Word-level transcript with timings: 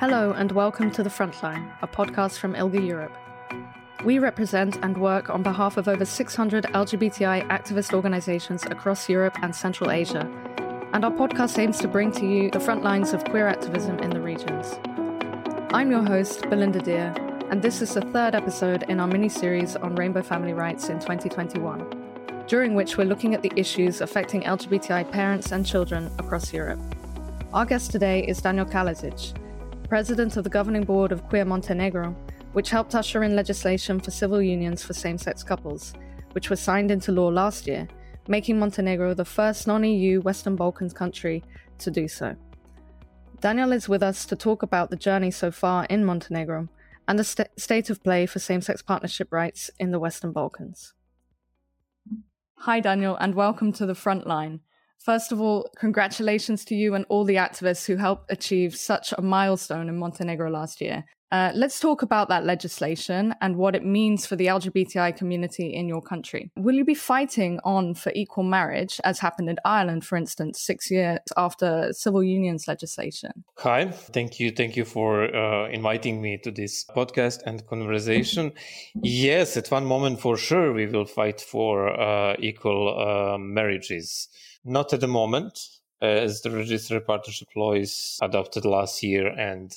Hello, 0.00 0.30
and 0.30 0.52
welcome 0.52 0.92
to 0.92 1.02
The 1.02 1.10
Frontline, 1.10 1.72
a 1.82 1.88
podcast 1.88 2.38
from 2.38 2.54
ILGA 2.54 2.86
Europe. 2.86 3.12
We 4.04 4.20
represent 4.20 4.76
and 4.84 4.96
work 4.96 5.28
on 5.28 5.42
behalf 5.42 5.76
of 5.76 5.88
over 5.88 6.04
600 6.04 6.66
LGBTI 6.66 7.48
activist 7.48 7.92
organizations 7.92 8.64
across 8.66 9.08
Europe 9.08 9.36
and 9.42 9.52
Central 9.52 9.90
Asia, 9.90 10.20
and 10.92 11.04
our 11.04 11.10
podcast 11.10 11.58
aims 11.58 11.78
to 11.80 11.88
bring 11.88 12.12
to 12.12 12.24
you 12.24 12.48
the 12.48 12.60
front 12.60 12.84
lines 12.84 13.12
of 13.12 13.24
queer 13.24 13.48
activism 13.48 13.98
in 13.98 14.10
the 14.10 14.20
regions. 14.20 14.78
I'm 15.72 15.90
your 15.90 16.04
host, 16.04 16.48
Belinda 16.48 16.80
Deer, 16.80 17.12
and 17.50 17.60
this 17.60 17.82
is 17.82 17.94
the 17.94 18.02
third 18.02 18.36
episode 18.36 18.84
in 18.84 19.00
our 19.00 19.08
mini 19.08 19.28
series 19.28 19.74
on 19.74 19.96
rainbow 19.96 20.22
family 20.22 20.52
rights 20.52 20.90
in 20.90 21.00
2021, 21.00 22.44
during 22.46 22.76
which 22.76 22.96
we're 22.96 23.02
looking 23.02 23.34
at 23.34 23.42
the 23.42 23.52
issues 23.56 24.00
affecting 24.00 24.42
LGBTI 24.42 25.10
parents 25.10 25.50
and 25.50 25.66
children 25.66 26.08
across 26.20 26.52
Europe. 26.52 26.78
Our 27.52 27.66
guest 27.66 27.90
today 27.90 28.24
is 28.24 28.40
Danijel 28.40 28.70
Kalezić 28.70 29.34
president 29.88 30.36
of 30.36 30.44
the 30.44 30.50
governing 30.50 30.84
board 30.84 31.12
of 31.12 31.26
Queer 31.28 31.46
Montenegro, 31.46 32.14
which 32.52 32.68
helped 32.68 32.94
usher 32.94 33.24
in 33.24 33.34
legislation 33.34 33.98
for 33.98 34.10
civil 34.10 34.42
unions 34.42 34.82
for 34.82 34.92
same 34.92 35.16
sex 35.16 35.42
couples, 35.42 35.94
which 36.32 36.50
was 36.50 36.60
signed 36.60 36.90
into 36.90 37.10
law 37.10 37.28
last 37.28 37.66
year, 37.66 37.88
making 38.28 38.58
Montenegro 38.58 39.14
the 39.14 39.24
first 39.24 39.66
non 39.66 39.84
EU 39.84 40.20
Western 40.20 40.56
Balkans 40.56 40.92
country 40.92 41.42
to 41.78 41.90
do 41.90 42.06
so. 42.06 42.36
Danijel 43.40 43.72
is 43.72 43.88
with 43.88 44.02
us 44.02 44.26
to 44.26 44.36
talk 44.36 44.62
about 44.62 44.90
the 44.90 44.96
journey 44.96 45.30
so 45.30 45.50
far 45.50 45.86
in 45.86 46.04
Montenegro 46.04 46.68
and 47.06 47.18
the 47.18 47.24
st- 47.24 47.48
state 47.56 47.88
of 47.88 48.02
play 48.02 48.26
for 48.26 48.40
same 48.40 48.60
sex 48.60 48.82
partnership 48.82 49.32
rights 49.32 49.70
in 49.78 49.90
the 49.90 49.98
Western 49.98 50.32
Balkans. 50.32 50.92
Hi, 52.58 52.82
Danijel, 52.82 53.16
and 53.20 53.34
welcome 53.34 53.72
to 53.72 53.86
the 53.86 53.94
front 53.94 54.26
line. 54.26 54.60
First 54.98 55.32
of 55.32 55.40
all, 55.40 55.70
congratulations 55.78 56.64
to 56.66 56.74
you 56.74 56.94
and 56.94 57.06
all 57.08 57.24
the 57.24 57.36
activists 57.36 57.86
who 57.86 57.96
helped 57.96 58.30
achieve 58.30 58.76
such 58.76 59.14
a 59.16 59.22
milestone 59.22 59.88
in 59.88 59.96
Montenegro 59.98 60.50
last 60.50 60.80
year. 60.80 61.04
Uh, 61.30 61.52
let's 61.54 61.78
talk 61.78 62.00
about 62.00 62.30
that 62.30 62.44
legislation 62.44 63.34
and 63.42 63.56
what 63.56 63.76
it 63.76 63.84
means 63.84 64.24
for 64.24 64.34
the 64.34 64.46
LGBTI 64.46 65.14
community 65.14 65.74
in 65.74 65.86
your 65.86 66.00
country. 66.00 66.50
Will 66.56 66.74
you 66.74 66.86
be 66.86 66.94
fighting 66.94 67.60
on 67.64 67.94
for 67.94 68.10
equal 68.14 68.44
marriage, 68.44 68.98
as 69.04 69.18
happened 69.18 69.50
in 69.50 69.56
Ireland, 69.64 70.06
for 70.06 70.16
instance, 70.16 70.62
six 70.62 70.90
years 70.90 71.18
after 71.36 71.92
civil 71.92 72.22
unions 72.22 72.66
legislation? 72.66 73.44
Hi, 73.58 73.90
thank 73.90 74.40
you. 74.40 74.50
Thank 74.50 74.76
you 74.76 74.86
for 74.86 75.24
uh, 75.24 75.68
inviting 75.68 76.22
me 76.22 76.38
to 76.38 76.50
this 76.50 76.86
podcast 76.86 77.42
and 77.44 77.66
conversation. 77.66 78.52
yes, 79.02 79.58
at 79.58 79.70
one 79.70 79.84
moment, 79.84 80.20
for 80.20 80.38
sure, 80.38 80.72
we 80.72 80.86
will 80.86 81.04
fight 81.04 81.42
for 81.42 81.88
uh, 81.88 82.36
equal 82.38 82.98
uh, 82.98 83.36
marriages. 83.36 84.28
Not 84.68 84.92
at 84.92 85.00
the 85.00 85.08
moment, 85.08 85.58
as 86.02 86.42
the 86.42 86.50
registered 86.50 87.06
partnership 87.06 87.48
law 87.56 87.72
is 87.72 88.18
adopted 88.20 88.66
last 88.66 89.02
year 89.02 89.26
and 89.28 89.72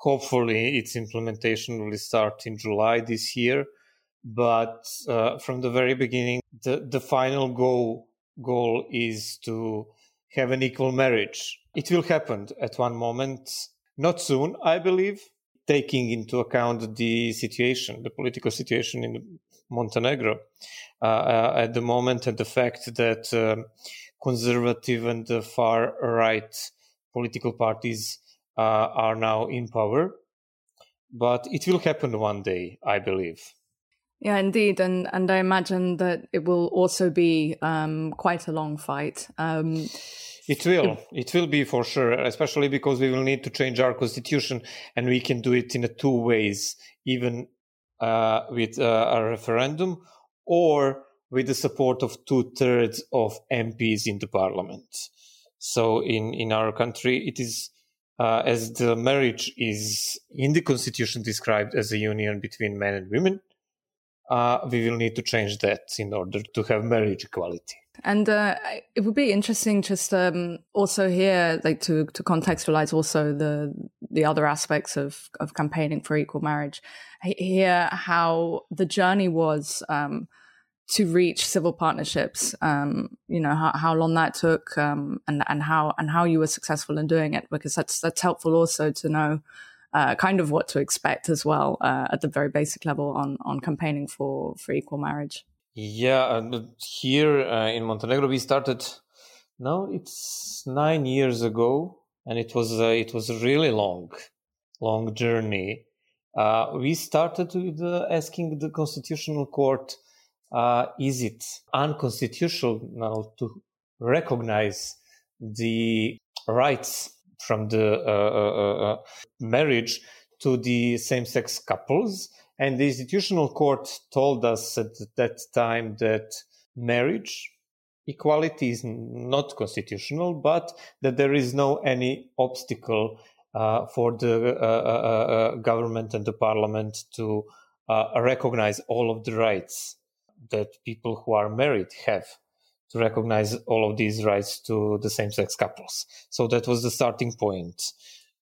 hopefully 0.00 0.76
its 0.76 0.96
implementation 0.96 1.88
will 1.88 1.96
start 1.96 2.44
in 2.44 2.58
July 2.58 2.98
this 2.98 3.36
year. 3.36 3.64
But 4.24 4.86
uh, 5.08 5.38
from 5.38 5.60
the 5.60 5.70
very 5.70 5.94
beginning, 5.94 6.40
the, 6.64 6.84
the 6.84 7.00
final 7.00 7.48
goal 7.48 8.08
goal 8.42 8.86
is 8.90 9.38
to 9.44 9.86
have 10.32 10.50
an 10.50 10.64
equal 10.64 10.90
marriage. 10.90 11.60
It 11.76 11.88
will 11.92 12.02
happen 12.02 12.48
at 12.60 12.76
one 12.76 12.96
moment, 12.96 13.48
not 13.96 14.20
soon, 14.20 14.56
I 14.64 14.80
believe, 14.80 15.20
taking 15.68 16.10
into 16.10 16.40
account 16.40 16.96
the 16.96 17.32
situation, 17.32 18.02
the 18.02 18.10
political 18.10 18.50
situation 18.50 19.04
in 19.04 19.38
Montenegro 19.70 20.38
uh, 21.02 21.04
uh, 21.04 21.52
at 21.56 21.74
the 21.74 21.80
moment, 21.80 22.26
and 22.26 22.38
the 22.38 22.44
fact 22.44 22.94
that 22.96 23.32
um, 23.32 23.66
conservative 24.22 25.06
and 25.06 25.26
the 25.26 25.42
far 25.42 25.94
right 26.00 26.54
political 27.12 27.52
parties 27.52 28.18
uh, 28.56 28.60
are 28.60 29.16
now 29.16 29.46
in 29.46 29.68
power. 29.68 30.14
But 31.12 31.46
it 31.50 31.66
will 31.66 31.78
happen 31.78 32.18
one 32.18 32.42
day, 32.42 32.78
I 32.84 32.98
believe. 32.98 33.40
Yeah, 34.20 34.38
indeed, 34.38 34.80
and 34.80 35.08
and 35.12 35.30
I 35.30 35.36
imagine 35.36 35.98
that 35.98 36.28
it 36.32 36.44
will 36.44 36.68
also 36.68 37.10
be 37.10 37.56
um, 37.60 38.12
quite 38.12 38.48
a 38.48 38.52
long 38.52 38.78
fight. 38.78 39.28
Um, 39.38 39.86
it 40.48 40.64
will. 40.64 40.98
It 41.12 41.32
will 41.34 41.46
be 41.46 41.64
for 41.64 41.84
sure, 41.84 42.12
especially 42.12 42.68
because 42.68 43.00
we 43.00 43.10
will 43.10 43.22
need 43.22 43.44
to 43.44 43.50
change 43.50 43.80
our 43.80 43.94
constitution, 43.94 44.62
and 44.96 45.06
we 45.06 45.20
can 45.20 45.40
do 45.40 45.52
it 45.52 45.74
in 45.74 45.84
a 45.84 45.88
two 45.88 46.16
ways, 46.22 46.76
even 47.06 47.48
with 48.00 48.78
uh, 48.78 49.12
a 49.14 49.24
referendum 49.24 50.02
or 50.46 51.02
with 51.30 51.46
the 51.46 51.54
support 51.54 52.02
of 52.02 52.16
two 52.26 52.52
thirds 52.56 53.02
of 53.12 53.38
MPs 53.52 54.02
in 54.06 54.18
the 54.18 54.28
parliament. 54.28 54.86
So 55.58 56.00
in, 56.00 56.34
in 56.34 56.52
our 56.52 56.72
country, 56.72 57.26
it 57.26 57.40
is 57.40 57.70
uh, 58.18 58.42
as 58.46 58.72
the 58.74 58.94
marriage 58.94 59.52
is 59.56 60.18
in 60.30 60.52
the 60.52 60.60
constitution 60.60 61.22
described 61.22 61.74
as 61.74 61.90
a 61.90 61.98
union 61.98 62.40
between 62.40 62.78
men 62.78 62.94
and 62.94 63.10
women. 63.10 63.40
Uh, 64.30 64.58
we 64.70 64.88
will 64.88 64.96
need 64.96 65.16
to 65.16 65.22
change 65.22 65.58
that 65.58 65.82
in 65.98 66.12
order 66.12 66.40
to 66.54 66.62
have 66.62 66.84
marriage 66.84 67.24
equality. 67.24 67.76
And 68.02 68.28
uh, 68.28 68.56
it 68.94 69.02
would 69.02 69.14
be 69.14 69.30
interesting 69.30 69.80
just 69.80 70.12
um, 70.12 70.58
also 70.72 71.08
here, 71.08 71.60
like 71.62 71.80
to 71.82 72.06
to 72.06 72.22
contextualize 72.22 72.92
also 72.92 73.32
the 73.32 73.72
the 74.10 74.24
other 74.24 74.46
aspects 74.46 74.96
of 74.96 75.30
of 75.38 75.54
campaigning 75.54 76.00
for 76.00 76.16
equal 76.16 76.40
marriage. 76.40 76.82
Hear 77.22 77.88
how 77.92 78.62
the 78.70 78.86
journey 78.86 79.28
was. 79.28 79.82
Um, 79.88 80.28
to 80.86 81.10
reach 81.10 81.46
civil 81.46 81.72
partnerships 81.72 82.54
um, 82.60 83.16
you 83.26 83.40
know 83.40 83.54
how, 83.54 83.72
how 83.74 83.94
long 83.94 84.12
that 84.12 84.34
took 84.34 84.76
um, 84.76 85.18
and 85.26 85.42
and 85.48 85.62
how 85.62 85.94
and 85.96 86.10
how 86.10 86.24
you 86.24 86.38
were 86.38 86.46
successful 86.46 86.98
in 86.98 87.06
doing 87.06 87.32
it 87.32 87.46
because 87.50 87.74
that's 87.74 88.00
that's 88.00 88.20
helpful 88.20 88.54
also 88.54 88.90
to 88.90 89.08
know 89.08 89.40
uh, 89.94 90.14
kind 90.16 90.40
of 90.40 90.50
what 90.50 90.68
to 90.68 90.80
expect 90.80 91.30
as 91.30 91.42
well 91.42 91.78
uh, 91.80 92.06
at 92.12 92.20
the 92.20 92.28
very 92.28 92.50
basic 92.50 92.84
level 92.84 93.16
on 93.16 93.38
on 93.46 93.60
campaigning 93.60 94.06
for 94.06 94.54
for 94.56 94.72
equal 94.72 94.98
marriage 94.98 95.46
yeah 95.74 96.40
here 96.78 97.40
uh, 97.40 97.68
in 97.68 97.84
montenegro 97.84 98.28
we 98.28 98.38
started 98.38 98.84
no 99.58 99.88
it's 99.92 100.62
nine 100.66 101.04
years 101.04 101.42
ago 101.42 101.98
and 102.26 102.38
it 102.38 102.54
was 102.54 102.72
uh, 102.72 102.84
it 102.84 103.12
was 103.12 103.30
really 103.42 103.70
long 103.70 104.10
long 104.80 105.14
journey 105.14 105.84
uh, 106.36 106.72
we 106.74 106.94
started 106.94 107.54
with 107.54 107.80
uh, 107.80 108.06
asking 108.10 108.58
the 108.58 108.70
constitutional 108.70 109.46
court 109.46 109.96
uh, 110.52 110.86
is 111.00 111.22
it 111.22 111.44
unconstitutional 111.72 113.34
to 113.38 113.60
recognize 113.98 114.96
the 115.40 116.16
rights 116.46 117.10
from 117.40 117.68
the 117.68 118.02
uh, 118.06 118.10
uh, 118.10 118.92
uh, 118.92 118.96
marriage 119.40 120.00
to 120.40 120.56
the 120.56 120.96
same-sex 120.98 121.58
couples? 121.58 122.28
And 122.58 122.78
the 122.78 122.88
constitutional 122.88 123.48
court 123.48 123.88
told 124.12 124.44
us 124.44 124.78
at 124.78 124.94
that 125.16 125.40
time 125.54 125.96
that 125.98 126.32
marriage 126.76 127.50
equality 128.06 128.70
is 128.70 128.82
not 128.84 129.56
constitutional, 129.56 130.34
but 130.34 130.72
that 131.02 131.16
there 131.16 131.32
is 131.32 131.54
no 131.54 131.76
any 131.78 132.30
obstacle 132.38 133.18
uh, 133.54 133.86
for 133.86 134.16
the 134.16 134.56
uh, 134.60 134.64
uh, 134.64 135.54
government 135.56 136.12
and 136.14 136.24
the 136.24 136.32
parliament 136.32 137.04
to 137.14 137.44
recognize 138.16 138.80
all 138.88 139.10
of 139.10 139.24
the 139.24 139.36
rights 139.36 139.96
that 140.50 140.68
people 140.84 141.22
who 141.24 141.32
are 141.32 141.48
married 141.48 141.88
have 142.06 142.26
to 142.90 142.98
recognize 142.98 143.54
all 143.66 143.90
of 143.90 143.96
these 143.96 144.24
rights 144.24 144.60
to 144.60 144.98
the 145.02 145.10
same 145.10 145.30
sex 145.30 145.56
couples. 145.56 146.06
So 146.30 146.46
that 146.48 146.66
was 146.66 146.82
the 146.82 146.90
starting 146.90 147.32
point. 147.32 147.80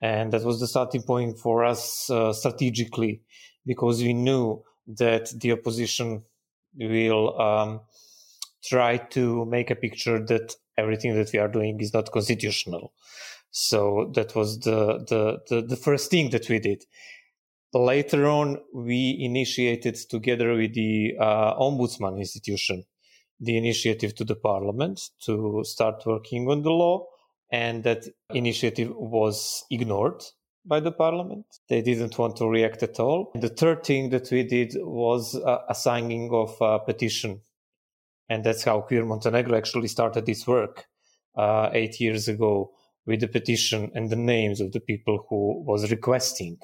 And 0.01 0.33
that 0.33 0.45
was 0.45 0.61
the 0.61 0.67
starting 0.67 1.03
point 1.03 1.39
for 1.39 1.65
us 1.65 2.11
uh, 2.11 2.33
strategically 2.33 3.23
because 3.67 4.03
we 4.03 4.13
knew 4.13 4.63
that 4.87 5.33
the 5.41 5.53
opposition 5.53 6.25
will 6.75 7.41
um, 7.41 7.81
try 8.65 8.97
to 8.97 9.45
make 9.47 9.71
a 9.71 9.77
picture 9.77 10.25
that 10.25 10.55
everything 10.77 11.15
that 11.15 11.33
we 11.33 11.39
are 11.39 11.49
doing 11.49 11.81
is 11.81 11.93
not 11.93 12.11
constitutional. 12.11 12.93
So 13.51 14.11
that 14.15 14.35
was 14.35 14.61
the, 14.61 15.05
the, 15.09 15.41
the, 15.49 15.63
the 15.67 15.77
first 15.77 16.11
thing 16.11 16.31
that 16.31 16.49
we 16.49 16.59
did. 16.59 16.85
Later 17.75 18.27
on, 18.27 18.59
we 18.75 19.19
initiated 19.21 19.97
together 20.11 20.55
with 20.55 20.75
the 20.75 21.15
uh, 21.19 21.55
Ombudsman 21.55 22.19
institution 22.19 22.85
the 23.43 23.57
initiative 23.57 24.15
to 24.15 24.25
the 24.25 24.37
parliament 24.37 25.01
to 25.21 25.63
start 25.65 26.07
working 26.07 26.49
on 26.49 26.63
the 26.63 26.71
law. 26.71 27.07
And 27.51 27.83
that 27.85 28.05
initiative 28.31 28.93
was 28.95 29.65
ignored 29.71 30.23
by 30.65 30.81
the 30.81 30.93
parliament. 30.93 31.47
They 31.69 31.83
didn't 31.83 32.19
want 32.19 32.37
to 32.37 32.49
react 32.49 32.83
at 32.83 33.01
all. 33.01 33.33
The 33.35 33.49
third 33.49 33.85
thing 33.85 34.11
that 34.11 34.31
we 34.31 34.45
did 34.45 34.75
was 34.77 35.35
uh, 35.35 35.59
a 35.69 35.75
signing 35.75 36.31
of 36.33 36.57
a 36.61 36.79
petition. 36.79 37.41
And 38.29 38.45
that's 38.45 38.65
how 38.65 38.81
Queer 38.81 39.05
Montenegro 39.05 39.57
actually 39.57 39.89
started 39.89 40.29
its 40.29 40.47
work 40.47 40.87
uh, 41.37 41.71
eight 41.73 42.01
years 42.01 42.29
ago 42.29 42.73
with 43.07 43.21
the 43.21 43.29
petition 43.29 43.91
and 43.95 44.11
the 44.11 44.17
names 44.17 44.61
of 44.61 44.73
the 44.73 44.81
people 44.81 45.27
who 45.29 45.63
was 45.65 45.91
requesting 45.91 46.59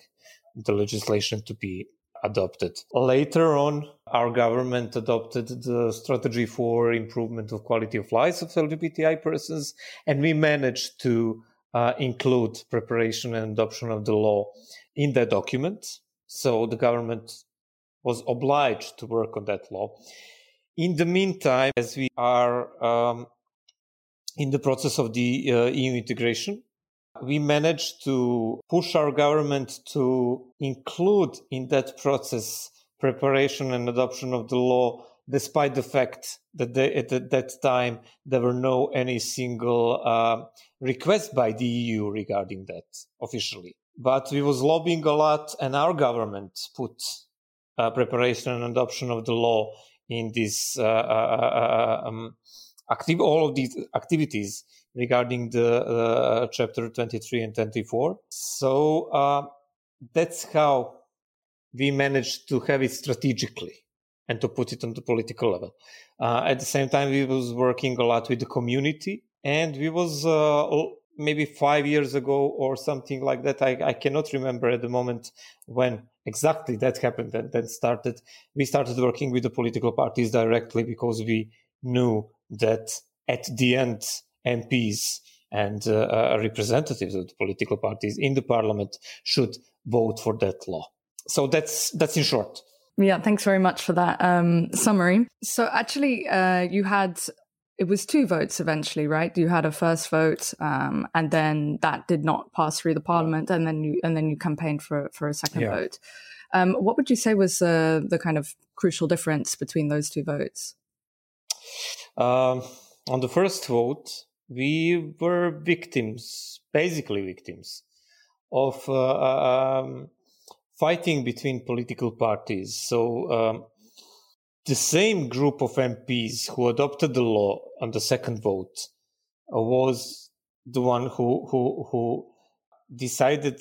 the 0.55 0.73
legislation 0.73 1.43
to 1.47 1.55
be 1.55 1.87
adopted. 2.25 2.77
Later 2.93 3.57
on, 3.57 3.89
our 4.09 4.31
government 4.31 4.97
adopted 4.97 5.49
the 5.49 5.93
strategy 5.93 6.47
for 6.47 6.93
improvement 6.93 7.53
of 7.53 7.65
quality 7.65 7.99
of 7.99 8.11
life 8.13 8.43
of 8.43 8.49
LGBTI 8.49 9.23
persons, 9.23 9.75
and 10.07 10.21
we 10.21 10.33
managed 10.33 11.01
to 11.03 11.43
uh, 11.75 11.93
include 11.99 12.59
preparation 12.71 13.35
and 13.35 13.53
adoption 13.53 13.91
of 13.91 14.05
the 14.05 14.15
law 14.15 14.51
in 14.97 15.13
that 15.13 15.31
document. 15.31 15.85
So 16.27 16.67
the 16.67 16.77
government 16.77 17.33
was 18.03 18.23
obliged 18.27 18.99
to 18.99 19.07
work 19.07 19.37
on 19.37 19.45
that 19.47 19.71
law. 19.71 19.95
In 20.77 20.97
the 20.97 21.07
meantime, 21.07 21.73
as 21.77 21.97
we 21.97 22.09
are 22.17 22.83
um, 22.83 23.27
in 24.37 24.51
the 24.51 24.59
process 24.59 24.99
of 24.99 25.13
the 25.13 25.51
uh, 25.53 25.65
EU 25.67 25.95
integration, 25.95 26.63
we 27.23 27.39
managed 27.39 28.05
to 28.05 28.61
push 28.71 28.95
our 28.95 29.11
government 29.11 29.81
to 29.93 30.45
include 30.61 31.37
in 31.51 31.69
that 31.69 31.99
process 31.99 32.71
preparation 33.01 33.73
and 33.73 33.89
adoption 33.89 34.33
of 34.33 34.49
the 34.49 34.57
law 34.57 35.05
despite 35.29 35.75
the 35.75 35.83
fact 35.83 36.39
that 36.55 36.75
they, 36.75 36.95
at 36.95 37.09
that 37.09 37.53
time 37.63 38.01
there 38.25 38.41
were 38.41 38.55
no 38.55 38.87
any 38.89 39.19
single 39.19 40.01
uh, 40.05 40.45
request 40.81 41.35
by 41.35 41.53
the 41.53 41.67
EU 41.67 42.09
regarding 42.09 42.65
that 42.67 42.85
officially. 43.21 43.77
But 43.97 44.29
we 44.31 44.43
was 44.43 44.63
lobbying 44.63 45.05
a 45.05 45.13
lot, 45.13 45.55
and 45.61 45.75
our 45.75 45.93
government 45.93 46.59
put 46.77 47.03
uh, 47.77 47.91
preparation 47.91 48.53
and 48.53 48.65
adoption 48.65 49.11
of 49.11 49.25
the 49.25 49.33
law 49.33 49.73
in 50.09 50.31
this 50.35 50.79
uh, 50.79 50.85
uh, 50.85 52.03
uh 52.05 52.09
um, 52.09 52.37
active 52.91 53.21
all 53.21 53.49
of 53.49 53.55
these 53.55 53.77
activities 53.95 54.65
regarding 54.95 55.51
the 55.51 55.85
uh, 55.85 56.47
chapter 56.51 56.89
23 56.89 57.43
and 57.43 57.55
24. 57.55 58.19
So 58.31 59.11
uh, 59.13 59.43
that's 60.15 60.45
how 60.45 60.95
we 61.75 61.91
managed 61.91 62.49
to 62.49 62.61
have 62.61 62.83
it 62.83 62.93
strategically 62.93 63.85
and 64.29 64.41
to 64.41 64.49
put 64.49 64.73
it 64.73 64.85
on 64.85 64.95
the 64.95 65.03
political 65.03 65.53
level. 65.53 65.75
Uh, 66.21 66.43
at 66.45 66.59
the 66.59 66.65
same 66.65 66.89
time, 66.89 67.11
we 67.11 67.25
was 67.25 67.53
working 67.53 67.97
a 67.99 68.05
lot 68.05 68.29
with 68.29 68.41
the 68.41 68.47
community, 68.47 69.25
and 69.45 69.77
we 69.77 69.89
was 69.89 70.27
uh, 70.27 70.67
maybe 71.17 71.45
five 71.45 71.87
years 71.87 72.15
ago 72.15 72.49
or 72.49 72.77
something 72.77 73.23
like 73.23 73.43
that. 73.43 73.61
I, 73.63 73.79
I, 73.83 73.93
cannot 73.93 74.33
remember 74.33 74.69
at 74.71 74.83
the 74.83 74.89
moment 74.89 75.33
when 75.67 76.03
exactly 76.27 76.77
that 76.77 76.99
happened 76.99 77.35
and 77.35 77.51
then 77.53 77.67
started. 77.69 78.21
We 78.55 78.65
started 78.65 78.97
working 78.99 79.31
with 79.33 79.43
the 79.43 79.51
political 79.51 79.93
parties 79.93 80.31
directly 80.31 80.85
because 80.85 81.21
we 81.21 81.51
knew 81.83 82.29
that 82.51 82.91
at 83.27 83.45
the 83.57 83.77
end, 83.77 84.03
MPs 84.47 85.21
and 85.51 85.87
uh, 85.87 86.01
uh, 86.01 86.39
representatives 86.41 87.15
of 87.15 87.27
the 87.29 87.35
political 87.35 87.77
parties 87.77 88.17
in 88.19 88.35
the 88.35 88.43
parliament 88.43 88.97
should 89.25 89.57
vote 89.87 90.21
for 90.21 90.37
that 90.39 90.67
law. 90.69 90.87
So 91.27 91.47
that's 91.47 91.91
that's 91.91 92.17
in 92.17 92.23
short. 92.23 92.61
Yeah, 92.99 93.21
thanks 93.21 93.45
very 93.45 93.61
much 93.61 93.83
for 93.83 93.93
that 93.93 94.21
um, 94.21 94.73
summary. 94.73 95.29
So 95.43 95.69
actually, 95.73 96.29
uh, 96.29 96.63
you 96.63 96.83
had 96.83 97.21
it 97.79 97.85
was 97.85 98.05
two 98.05 98.27
votes 98.27 98.59
eventually, 98.59 99.07
right? 99.07 99.37
You 99.39 99.49
had 99.49 99.65
a 99.65 99.71
first 99.71 100.11
vote, 100.11 100.53
um, 100.59 101.07
and 101.15 101.31
then 101.31 101.79
that 101.83 102.09
did 102.09 102.25
not 102.25 102.53
pass 102.53 102.81
through 102.81 102.95
the 102.95 103.01
parliament, 103.01 103.51
and 103.51 103.67
then 103.67 103.85
you 103.85 104.01
and 104.03 104.17
then 104.17 104.29
you 104.29 104.37
campaigned 104.37 104.83
for 104.83 105.09
for 105.13 105.29
a 105.29 105.35
second 105.35 105.63
yeah. 105.63 105.71
vote. 105.71 105.99
Um, 106.53 106.73
what 106.75 106.97
would 106.97 107.09
you 107.09 107.17
say 107.17 107.35
was 107.35 107.63
uh, 107.63 108.01
the 108.05 108.19
kind 108.19 108.37
of 108.37 108.55
crucial 108.75 109.07
difference 109.07 109.55
between 109.55 109.89
those 109.89 110.11
two 110.11 110.25
votes? 110.25 110.75
Um, 112.17 112.63
on 113.09 113.21
the 113.21 113.29
first 113.29 113.67
vote, 113.67 114.11
we 114.49 115.15
were 115.21 115.51
victims, 115.51 116.61
basically 116.73 117.25
victims, 117.25 117.85
of 118.51 118.89
uh, 118.89 119.81
um, 119.81 120.09
fighting 120.79 121.25
between 121.25 121.65
political 121.65 122.13
parties. 122.13 122.77
So 122.87 123.31
um, 123.33 123.65
the 124.67 124.75
same 124.75 125.29
group 125.29 125.61
of 125.61 125.75
MPs 125.75 126.51
who 126.51 126.69
adopted 126.69 127.15
the 127.15 127.23
law 127.23 127.61
on 127.81 127.91
the 127.91 128.01
second 128.01 128.43
vote 128.43 128.89
uh, 129.53 129.61
was 129.61 130.31
the 130.67 130.81
one 130.81 131.09
who 131.09 131.47
who 131.51 131.89
who 131.91 132.27
decided 132.95 133.61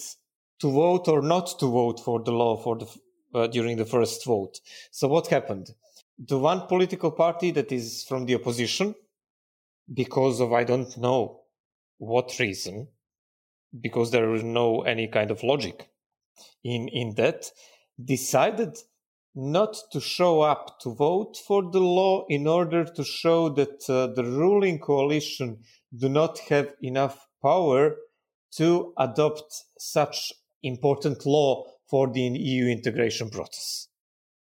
to 0.60 0.72
vote 0.72 1.08
or 1.08 1.22
not 1.22 1.60
to 1.60 1.68
vote 1.68 2.00
for 2.00 2.22
the 2.22 2.32
law 2.32 2.58
for 2.58 2.78
the 2.78 2.88
uh, 3.34 3.48
during 3.48 3.78
the 3.78 3.86
first 3.86 4.26
vote. 4.26 4.60
So 4.92 5.08
what 5.08 5.28
happened? 5.28 5.70
The 6.20 6.40
one 6.40 6.68
political 6.68 7.12
party 7.12 7.52
that 7.52 7.72
is 7.72 8.04
from 8.04 8.26
the 8.26 8.36
opposition, 8.36 8.96
because 9.94 10.40
of 10.40 10.54
I 10.54 10.64
don't 10.64 10.98
know 10.98 11.42
what 12.00 12.38
reason, 12.40 12.88
because 13.80 14.12
there 14.12 14.34
is 14.34 14.44
no 14.44 14.82
any 14.82 15.08
kind 15.08 15.32
of 15.32 15.44
logic 15.44 15.90
in, 16.64 16.88
in 16.90 17.16
that, 17.16 17.46
decided 18.04 18.78
not 19.36 19.78
to 19.92 20.02
show 20.02 20.42
up 20.42 20.80
to 20.80 20.90
vote 20.94 21.38
for 21.48 21.62
the 21.72 21.80
law 21.80 22.26
in 22.28 22.48
order 22.48 22.84
to 22.84 23.04
show 23.04 23.50
that 23.50 23.88
uh, 23.88 24.08
the 24.16 24.24
ruling 24.24 24.80
coalition 24.80 25.60
do 25.96 26.10
not 26.10 26.40
have 26.50 26.74
enough 26.82 27.28
power 27.42 27.96
to 28.52 28.94
adopt 28.98 29.64
such 29.78 30.34
important 30.64 31.26
law 31.26 31.66
for 31.88 32.08
the 32.12 32.22
EU 32.22 32.66
integration 32.66 33.30
process. 33.30 33.88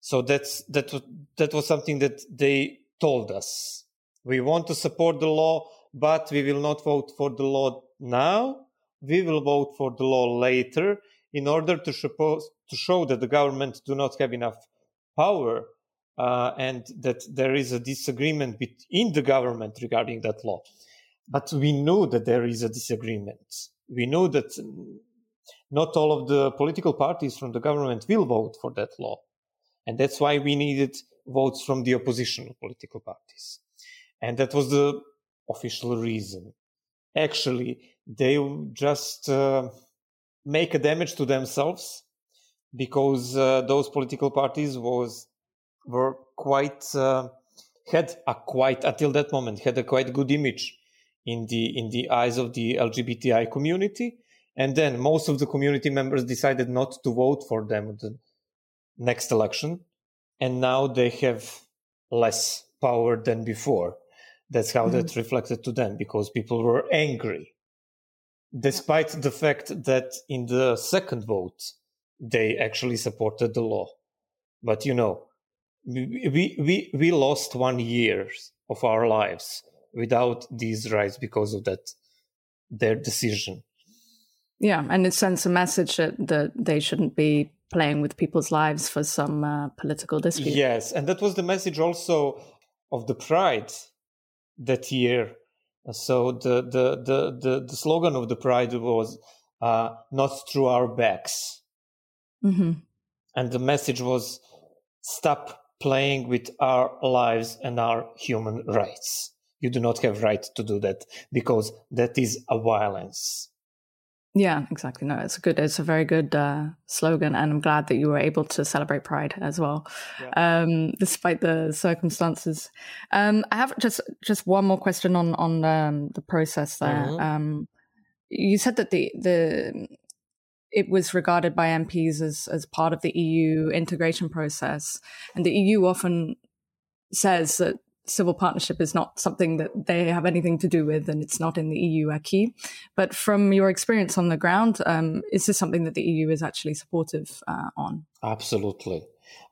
So 0.01 0.21
that's 0.21 0.65
that 0.65 0.93
that 1.37 1.55
was 1.55 1.67
something 1.67 2.01
that 2.01 2.21
they 2.29 2.81
told 3.01 3.31
us. 3.31 3.85
We 4.25 4.41
want 4.41 4.67
to 4.67 4.75
support 4.75 5.21
the 5.21 5.29
law, 5.29 5.69
but 5.95 6.29
we 6.33 6.43
will 6.43 6.61
not 6.61 6.83
vote 6.83 7.13
for 7.17 7.31
the 7.31 7.45
law 7.45 7.83
now. 8.01 8.67
We 9.01 9.23
will 9.23 9.43
vote 9.43 9.75
for 9.79 9.95
the 9.97 10.05
law 10.05 10.39
later 10.39 10.99
in 11.33 11.49
order 11.49 11.77
to, 11.79 11.93
suppose, 11.93 12.49
to 12.71 12.77
show 12.77 13.05
that 13.07 13.21
the 13.21 13.27
government 13.27 13.81
do 13.87 13.95
not 13.95 14.19
have 14.21 14.33
enough 14.33 14.57
power 15.17 15.65
uh, 16.19 16.53
and 16.59 16.87
that 17.01 17.23
there 17.31 17.55
is 17.55 17.73
a 17.73 17.81
disagreement 17.81 18.63
in 18.91 19.13
the 19.13 19.23
government 19.23 19.79
regarding 19.81 20.21
that 20.23 20.45
law. 20.45 20.61
But 21.29 21.53
we 21.53 21.73
know 21.73 22.07
that 22.07 22.27
there 22.27 22.45
is 22.45 22.63
a 22.63 22.69
disagreement. 22.69 23.69
We 23.89 24.07
know 24.07 24.29
that 24.29 24.53
not 25.71 25.97
all 25.97 26.13
of 26.13 26.29
the 26.29 26.51
political 26.53 26.93
parties 26.93 27.39
from 27.39 27.53
the 27.53 27.61
government 27.61 28.07
will 28.09 28.27
vote 28.27 28.57
for 28.61 28.73
that 28.73 28.91
law. 28.99 29.21
And 29.87 29.99
that's 29.99 30.21
why 30.21 30.39
we 30.39 30.55
needed 30.55 30.97
votes 31.27 31.65
from 31.65 31.83
the 31.83 31.95
opposition 31.95 32.55
political 32.61 33.01
parties. 33.01 33.61
And 34.21 34.37
that 34.39 34.55
was 34.55 34.71
the 34.71 35.01
official 35.49 35.97
reason. 35.97 36.53
Actually, 37.17 37.81
they 38.07 38.39
just 38.73 39.29
uh, 39.29 39.69
make 40.45 40.75
a 40.75 40.79
damage 40.79 41.15
to 41.17 41.25
themselves 41.25 42.03
because 42.75 43.37
uh, 43.37 43.63
those 43.63 43.89
political 43.89 44.31
parties 44.31 44.79
was 44.79 45.27
were 45.87 46.17
quite 46.37 46.85
uh, 46.95 47.29
had 47.91 48.15
a 48.27 48.35
quite 48.35 48.85
until 48.85 49.11
that 49.13 49.33
moment 49.33 49.61
had 49.61 49.77
a 49.79 49.85
quite 49.85 50.13
good 50.13 50.31
image 50.31 50.79
in 51.27 51.47
the 51.49 51.79
in 51.79 51.91
the 51.91 52.11
eyes 52.11 52.39
of 52.39 52.55
the 52.55 52.75
LGBTI 52.75 53.51
community, 53.51 54.19
and 54.57 54.75
then 54.75 54.99
most 54.99 55.29
of 55.29 55.39
the 55.39 55.47
community 55.47 55.91
members 55.91 56.25
decided 56.25 56.69
not 56.69 56.97
to 57.05 57.13
vote 57.13 57.45
for 57.49 57.65
them 57.65 57.97
the 58.01 58.19
next 58.99 59.31
election, 59.31 59.81
and 60.41 60.61
now 60.61 60.87
they 60.87 61.11
have 61.11 61.61
less 62.11 62.65
power 62.81 63.23
than 63.23 63.45
before. 63.45 63.97
That's 64.51 64.73
how 64.73 64.87
mm-hmm. 64.87 65.01
that 65.01 65.17
reflected 65.17 65.65
to 65.65 65.73
them 65.73 65.97
because 65.97 66.29
people 66.31 66.63
were 66.63 66.85
angry 66.93 67.52
despite 68.59 69.09
the 69.09 69.31
fact 69.31 69.69
that 69.85 70.13
in 70.29 70.47
the 70.47 70.77
second 70.77 71.25
vote 71.27 71.63
they 72.21 72.57
actually 72.57 72.97
supported 72.97 73.55
the 73.55 73.63
law. 73.63 73.87
But 74.63 74.87
you 74.87 74.95
know, 74.95 75.25
we 75.85 76.57
we 76.59 76.91
we 76.95 77.11
lost 77.11 77.55
one 77.57 77.81
year 77.81 78.29
of 78.71 78.85
our 78.85 79.09
lives 79.09 79.63
without 79.93 80.47
these 80.51 80.93
rights 80.93 81.19
because 81.19 81.53
of 81.55 81.65
that 81.65 81.91
their 82.71 82.95
decision. 82.95 83.65
Yeah, 84.61 84.85
and 84.89 85.05
it 85.07 85.13
sends 85.15 85.45
a 85.45 85.51
message 85.51 85.97
that, 85.97 86.15
that 86.29 86.53
they 86.55 86.79
shouldn't 86.79 87.17
be 87.17 87.51
playing 87.73 88.01
with 88.01 88.17
people's 88.17 88.53
lives 88.53 88.89
for 88.89 89.03
some 89.03 89.43
uh, 89.43 89.69
political 89.71 90.21
dispute. 90.21 90.55
Yes, 90.55 90.93
and 90.93 91.09
that 91.09 91.21
was 91.21 91.35
the 91.35 91.43
message 91.43 91.81
also 91.81 92.41
of 92.93 93.09
the 93.09 93.15
Pride 93.15 93.73
that 94.59 94.93
year 94.93 95.33
so 95.91 96.33
the 96.33 96.63
the 96.63 97.03
the 97.03 97.39
the, 97.41 97.67
the 97.67 97.77
slogan 97.77 98.15
of 98.15 98.29
the 98.29 98.37
Pride 98.37 98.73
was 98.75 99.19
uh, 99.61 99.91
"Not 100.11 100.49
through 100.51 100.67
our 100.67 100.89
backs," 100.89 101.63
mm-hmm. 102.45 102.73
and 103.35 103.53
the 103.53 103.59
message 103.59 104.01
was 104.01 104.41
"Stop 105.01 105.61
playing 105.81 106.29
with 106.29 106.51
our 106.61 106.97
lives 107.03 107.59
and 107.63 107.81
our 107.81 108.09
human 108.17 108.65
rights. 108.67 109.35
You 109.61 109.71
do 109.71 109.81
not 109.81 109.99
have 109.99 110.23
right 110.23 110.45
to 110.57 110.63
do 110.63 110.79
that 110.81 111.05
because 111.33 111.73
that 111.91 112.17
is 112.17 112.45
a 112.49 112.61
violence." 112.61 113.52
Yeah, 114.35 114.65
exactly. 114.71 115.07
No, 115.07 115.19
it's 115.19 115.37
a 115.37 115.41
good. 115.41 115.59
It's 115.59 115.79
a 115.79 115.83
very 115.83 116.07
good 116.07 116.35
uh, 116.35 116.69
slogan, 116.87 117.35
and 117.35 117.53
I'm 117.53 117.61
glad 117.61 117.89
that 117.89 117.97
you 117.97 118.09
were 118.09 118.19
able 118.19 118.45
to 118.45 118.65
celebrate 118.65 119.05
Pride 119.05 119.35
as 119.43 119.61
well, 119.61 119.87
yeah. 120.21 120.63
um, 120.63 120.93
despite 120.93 121.43
the 121.43 121.71
circumstances. 121.73 122.71
Um, 123.11 123.45
I 123.53 123.57
have 123.57 123.77
just 123.79 124.01
just 124.25 124.47
one 124.47 124.65
more 124.65 124.79
question 124.79 125.17
on 125.17 125.35
on 125.35 125.65
um, 125.67 126.09
the 126.15 126.23
process 126.23 126.79
there. 126.79 127.07
Mm-hmm. 127.09 127.21
Um, 127.21 127.69
you 128.31 128.57
said 128.57 128.77
that 128.77 128.91
the 128.91 129.13
the 129.21 129.87
it 130.71 130.89
was 130.89 131.13
regarded 131.13 131.55
by 131.55 131.67
MPs 131.67 132.23
as 132.23 132.49
as 132.51 132.65
part 132.65 132.95
of 132.95 133.03
the 133.03 133.13
EU 133.15 133.69
integration 133.69 134.31
process, 134.31 134.99
and 135.35 135.45
the 135.45 135.53
EU 135.53 135.85
often 135.85 136.37
says 137.13 137.59
that 137.59 137.77
civil 138.05 138.35
partnership 138.35 138.81
is 138.81 138.95
not 138.95 139.19
something 139.19 139.57
that 139.59 139.87
they 139.87 140.09
have 140.09 140.27
anything 140.27 140.59
to 140.59 140.69
do 140.69 140.85
with 140.85 141.09
and 141.09 141.23
it's 141.23 141.39
not 141.39 141.57
in 141.57 141.69
the 141.69 141.79
EU 141.79 142.11
acquis. 142.11 142.55
But 142.97 143.15
from 143.15 143.53
your 143.53 143.71
experience 143.71 144.19
on 144.19 144.29
the 144.29 144.37
ground, 144.37 144.81
um, 144.87 145.23
is 145.33 145.47
this 145.47 145.59
something 145.59 145.85
that 145.85 145.95
the 145.95 146.03
EU 146.03 146.31
is 146.31 146.43
actually 146.43 146.75
supportive 146.75 147.43
uh, 147.47 147.71
on? 147.77 148.07
Absolutely. 148.23 149.03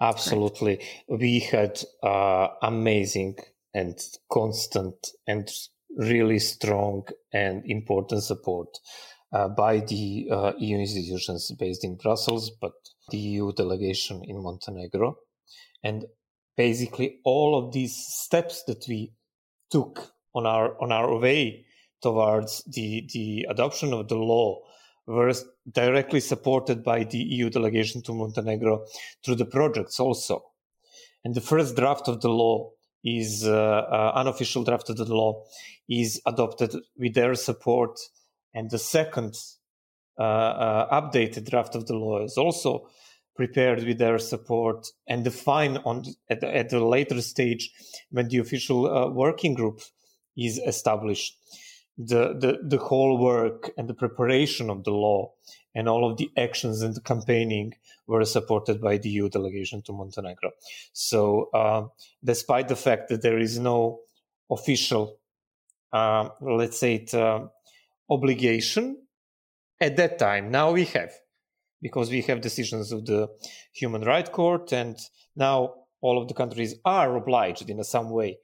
Absolutely. 0.01 0.77
Great. 0.77 1.21
We 1.21 1.41
had 1.41 1.81
uh, 2.03 2.49
amazing 2.63 3.37
and 3.73 3.99
constant 4.31 5.13
and 5.27 5.49
really 5.97 6.39
strong 6.39 7.07
and 7.33 7.63
important 7.67 8.23
support 8.23 8.79
uh, 9.33 9.49
by 9.49 9.81
the 9.81 10.29
uh, 10.31 10.53
EU 10.59 10.79
institutions 10.79 11.53
based 11.59 11.85
in 11.85 11.97
Brussels, 11.97 12.51
but 12.61 12.73
the 13.11 13.19
EU 13.19 13.53
delegation 13.53 14.23
in 14.25 14.43
Montenegro. 14.43 15.17
And 15.83 16.05
basically 16.57 17.21
all 17.25 17.59
of 17.59 17.73
these 17.73 17.97
steps 17.97 18.65
that 18.65 18.85
we 18.89 19.13
took 19.71 20.13
on 20.35 20.47
our 20.47 20.81
on 20.83 20.93
our 20.93 21.19
way 21.19 21.65
towards 22.03 22.63
the 22.65 23.07
the 23.13 23.47
adoption 23.49 23.93
of 23.93 24.09
the 24.09 24.17
law 24.17 24.61
were 25.07 25.33
directly 25.71 26.21
supported 26.21 26.85
by 26.85 27.05
the 27.05 27.19
EU 27.19 27.51
delegation 27.51 28.03
to 28.03 28.15
Montenegro 28.15 28.85
through 29.25 29.35
the 29.35 29.45
projects 29.45 29.99
also. 29.99 30.43
And 31.25 31.35
the 31.35 31.41
first 31.41 31.77
draft 31.77 32.09
of 32.09 32.21
the 32.21 32.29
law 32.29 32.71
is 33.05 33.47
uh, 33.47 33.53
uh, 33.53 34.13
unofficial 34.15 34.63
draft 34.63 34.89
of 34.91 34.97
the 34.97 35.05
law 35.05 35.43
is 35.89 36.21
adopted 36.27 36.77
with 36.97 37.15
their 37.15 37.35
support, 37.35 37.99
and 38.55 38.71
the 38.71 38.79
second 38.79 39.35
uh, 40.19 40.23
uh 40.23 41.01
updated 41.01 41.49
draft 41.49 41.75
of 41.75 41.87
the 41.87 41.95
law 41.95 42.23
is 42.23 42.37
also 42.37 42.89
prepared 43.41 43.81
with 43.85 43.99
their 43.99 44.19
support 44.19 44.79
and 45.11 45.25
define 45.25 45.75
on 45.89 45.97
at, 46.33 46.45
at 46.45 46.73
a 46.73 46.85
later 46.97 47.21
stage 47.23 47.65
when 48.11 48.29
the 48.29 48.39
official 48.45 48.81
uh, 48.87 49.09
working 49.25 49.55
group 49.55 49.81
is 50.37 50.55
established 50.73 51.33
the, 52.11 52.23
the 52.43 52.53
the 52.73 52.83
whole 52.89 53.19
work 53.19 53.71
and 53.77 53.89
the 53.89 53.95
preparation 53.95 54.71
of 54.71 54.85
the 54.85 54.91
law 54.91 55.33
and 55.75 55.89
all 55.89 56.11
of 56.11 56.17
the 56.17 56.31
actions 56.37 56.83
and 56.83 56.95
the 56.95 57.01
campaigning 57.13 57.73
were 58.07 58.25
supported 58.25 58.81
by 58.81 58.97
the 58.99 59.11
EU 59.11 59.29
delegation 59.29 59.83
to 59.83 59.93
Montenegro. 59.93 60.51
So, 60.93 61.49
uh, 61.55 61.83
despite 62.25 62.69
the 62.69 62.77
fact 62.87 63.09
that 63.09 63.23
there 63.23 63.39
is 63.39 63.59
no 63.59 64.01
official, 64.51 65.19
uh, 65.93 66.31
let's 66.41 66.81
say, 66.81 66.95
it, 66.97 67.15
uh, 67.15 67.41
obligation 68.09 68.85
at 69.81 69.97
that 69.97 70.19
time, 70.19 70.51
now 70.51 70.73
we 70.73 70.87
have 70.87 71.13
because 71.83 72.11
we 72.11 72.23
have 72.23 72.41
decisions 72.41 72.93
of 72.93 73.07
the 73.07 73.29
Human 73.73 74.03
Rights 74.03 74.31
Court, 74.31 74.73
and 74.73 74.99
now 75.37 75.75
all 76.01 76.21
of 76.21 76.29
the 76.29 76.35
countries 76.35 76.75
are 76.85 77.17
obliged 77.17 77.69
in 77.69 77.83
some 77.85 78.11
way 78.11 78.39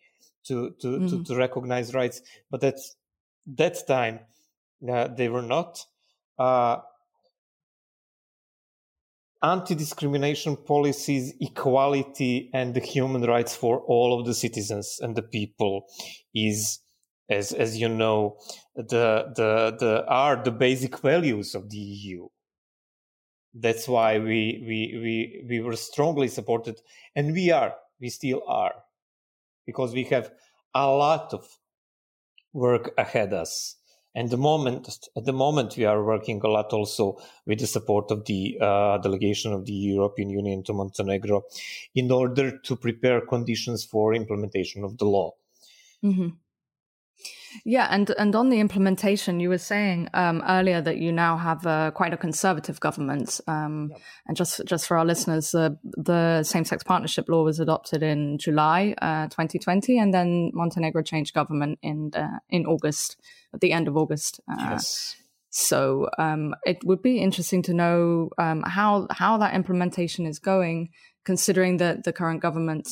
to 0.47 0.71
to, 0.81 0.89
mm-hmm. 0.89 1.09
to, 1.09 1.25
to, 1.25 1.37
recognize 1.37 1.95
rights. 1.95 2.23
But 2.51 2.65
at 2.65 2.79
that 3.57 3.87
time, 3.87 4.21
uh, 4.91 5.09
they 5.09 5.29
were 5.29 5.43
not. 5.43 5.85
Uh, 6.39 6.79
anti-discrimination 9.43 10.57
policies, 10.57 11.33
equality, 11.41 12.51
and 12.53 12.75
the 12.75 12.81
human 12.81 13.23
rights 13.23 13.55
for 13.55 13.81
all 13.81 14.19
of 14.19 14.27
the 14.27 14.35
citizens 14.35 14.99
and 15.01 15.15
the 15.15 15.23
people 15.23 15.85
is, 16.35 16.81
as 17.31 17.53
as 17.53 17.77
you 17.77 17.89
know, 17.89 18.37
the 18.75 19.33
the 19.37 19.77
the 19.79 20.05
are 20.09 20.43
the 20.43 20.51
basic 20.51 20.99
values 20.99 21.55
of 21.55 21.71
the 21.71 21.79
EU 21.79 22.29
that's 23.59 23.89
why 23.89 24.19
we 24.19 24.63
we 24.67 24.79
we 25.03 25.47
we 25.49 25.61
were 25.61 25.77
strongly 25.77 26.29
supported 26.29 26.81
and 27.15 27.33
we 27.33 27.51
are 27.51 27.75
we 28.01 28.09
still 28.11 28.43
are 28.47 28.75
because 29.65 29.95
we 29.95 30.05
have 30.05 30.31
a 30.75 30.87
lot 30.87 31.33
of 31.33 31.49
work 32.53 32.93
ahead 32.99 33.33
us 33.33 33.77
and 34.15 34.31
the 34.31 34.37
moment 34.37 34.89
at 35.17 35.25
the 35.25 35.33
moment 35.33 35.77
we 35.77 35.85
are 35.85 36.05
working 36.05 36.41
a 36.45 36.49
lot 36.49 36.73
also 36.73 37.17
with 37.47 37.61
the 37.61 37.67
support 37.67 38.11
of 38.11 38.25
the 38.27 38.59
uh, 38.61 38.99
delegation 38.99 39.53
of 39.53 39.65
the 39.65 39.73
european 39.73 40.29
union 40.29 40.63
to 40.63 40.73
montenegro 40.73 41.43
in 41.95 42.11
order 42.11 42.59
to 42.59 42.77
prepare 42.77 43.21
conditions 43.21 43.85
for 43.85 44.15
implementation 44.15 44.85
of 44.85 44.99
the 44.99 45.05
law 45.05 45.31
mm-hmm. 46.05 46.29
Yeah, 47.65 47.89
and 47.91 48.11
and 48.19 48.35
on 48.35 48.51
the 48.51 48.61
implementation, 48.61 49.41
you 49.41 49.49
were 49.49 49.59
saying 49.59 50.09
um, 50.15 50.43
earlier 50.47 50.81
that 50.81 50.99
you 50.99 51.13
now 51.13 51.37
have 51.37 51.67
uh, 51.67 51.91
quite 51.91 52.13
a 52.13 52.17
conservative 52.17 52.81
government. 52.81 53.41
Um, 53.47 53.89
yep. 53.91 54.01
And 54.27 54.37
just 54.37 54.61
just 54.67 54.87
for 54.87 54.99
our 54.99 55.05
listeners, 55.05 55.55
uh, 55.55 55.71
the 55.83 56.43
same-sex 56.43 56.83
partnership 56.85 57.29
law 57.29 57.45
was 57.45 57.61
adopted 57.61 58.03
in 58.03 58.39
July 58.39 58.95
uh, 59.01 59.27
2020, 59.29 59.99
and 59.99 60.13
then 60.13 60.51
Montenegro 60.55 61.03
changed 61.03 61.35
government 61.35 61.79
in 61.83 62.11
uh, 62.15 62.39
in 62.51 62.67
August, 62.67 63.17
at 63.55 63.61
the 63.61 63.73
end 63.73 63.89
of 63.89 63.97
August. 63.97 64.41
Uh, 64.51 64.57
yes. 64.71 65.17
So 65.51 66.09
um, 66.19 66.55
it 66.67 66.85
would 66.85 67.01
be 67.01 67.19
interesting 67.19 67.63
to 67.63 67.75
know 67.75 68.31
um, 68.39 68.63
how 68.63 69.07
how 69.11 69.39
that 69.39 69.55
implementation 69.55 70.27
is 70.27 70.39
going, 70.39 70.91
considering 71.25 71.79
that 71.79 72.05
the 72.05 72.13
current 72.13 72.43
government 72.43 72.89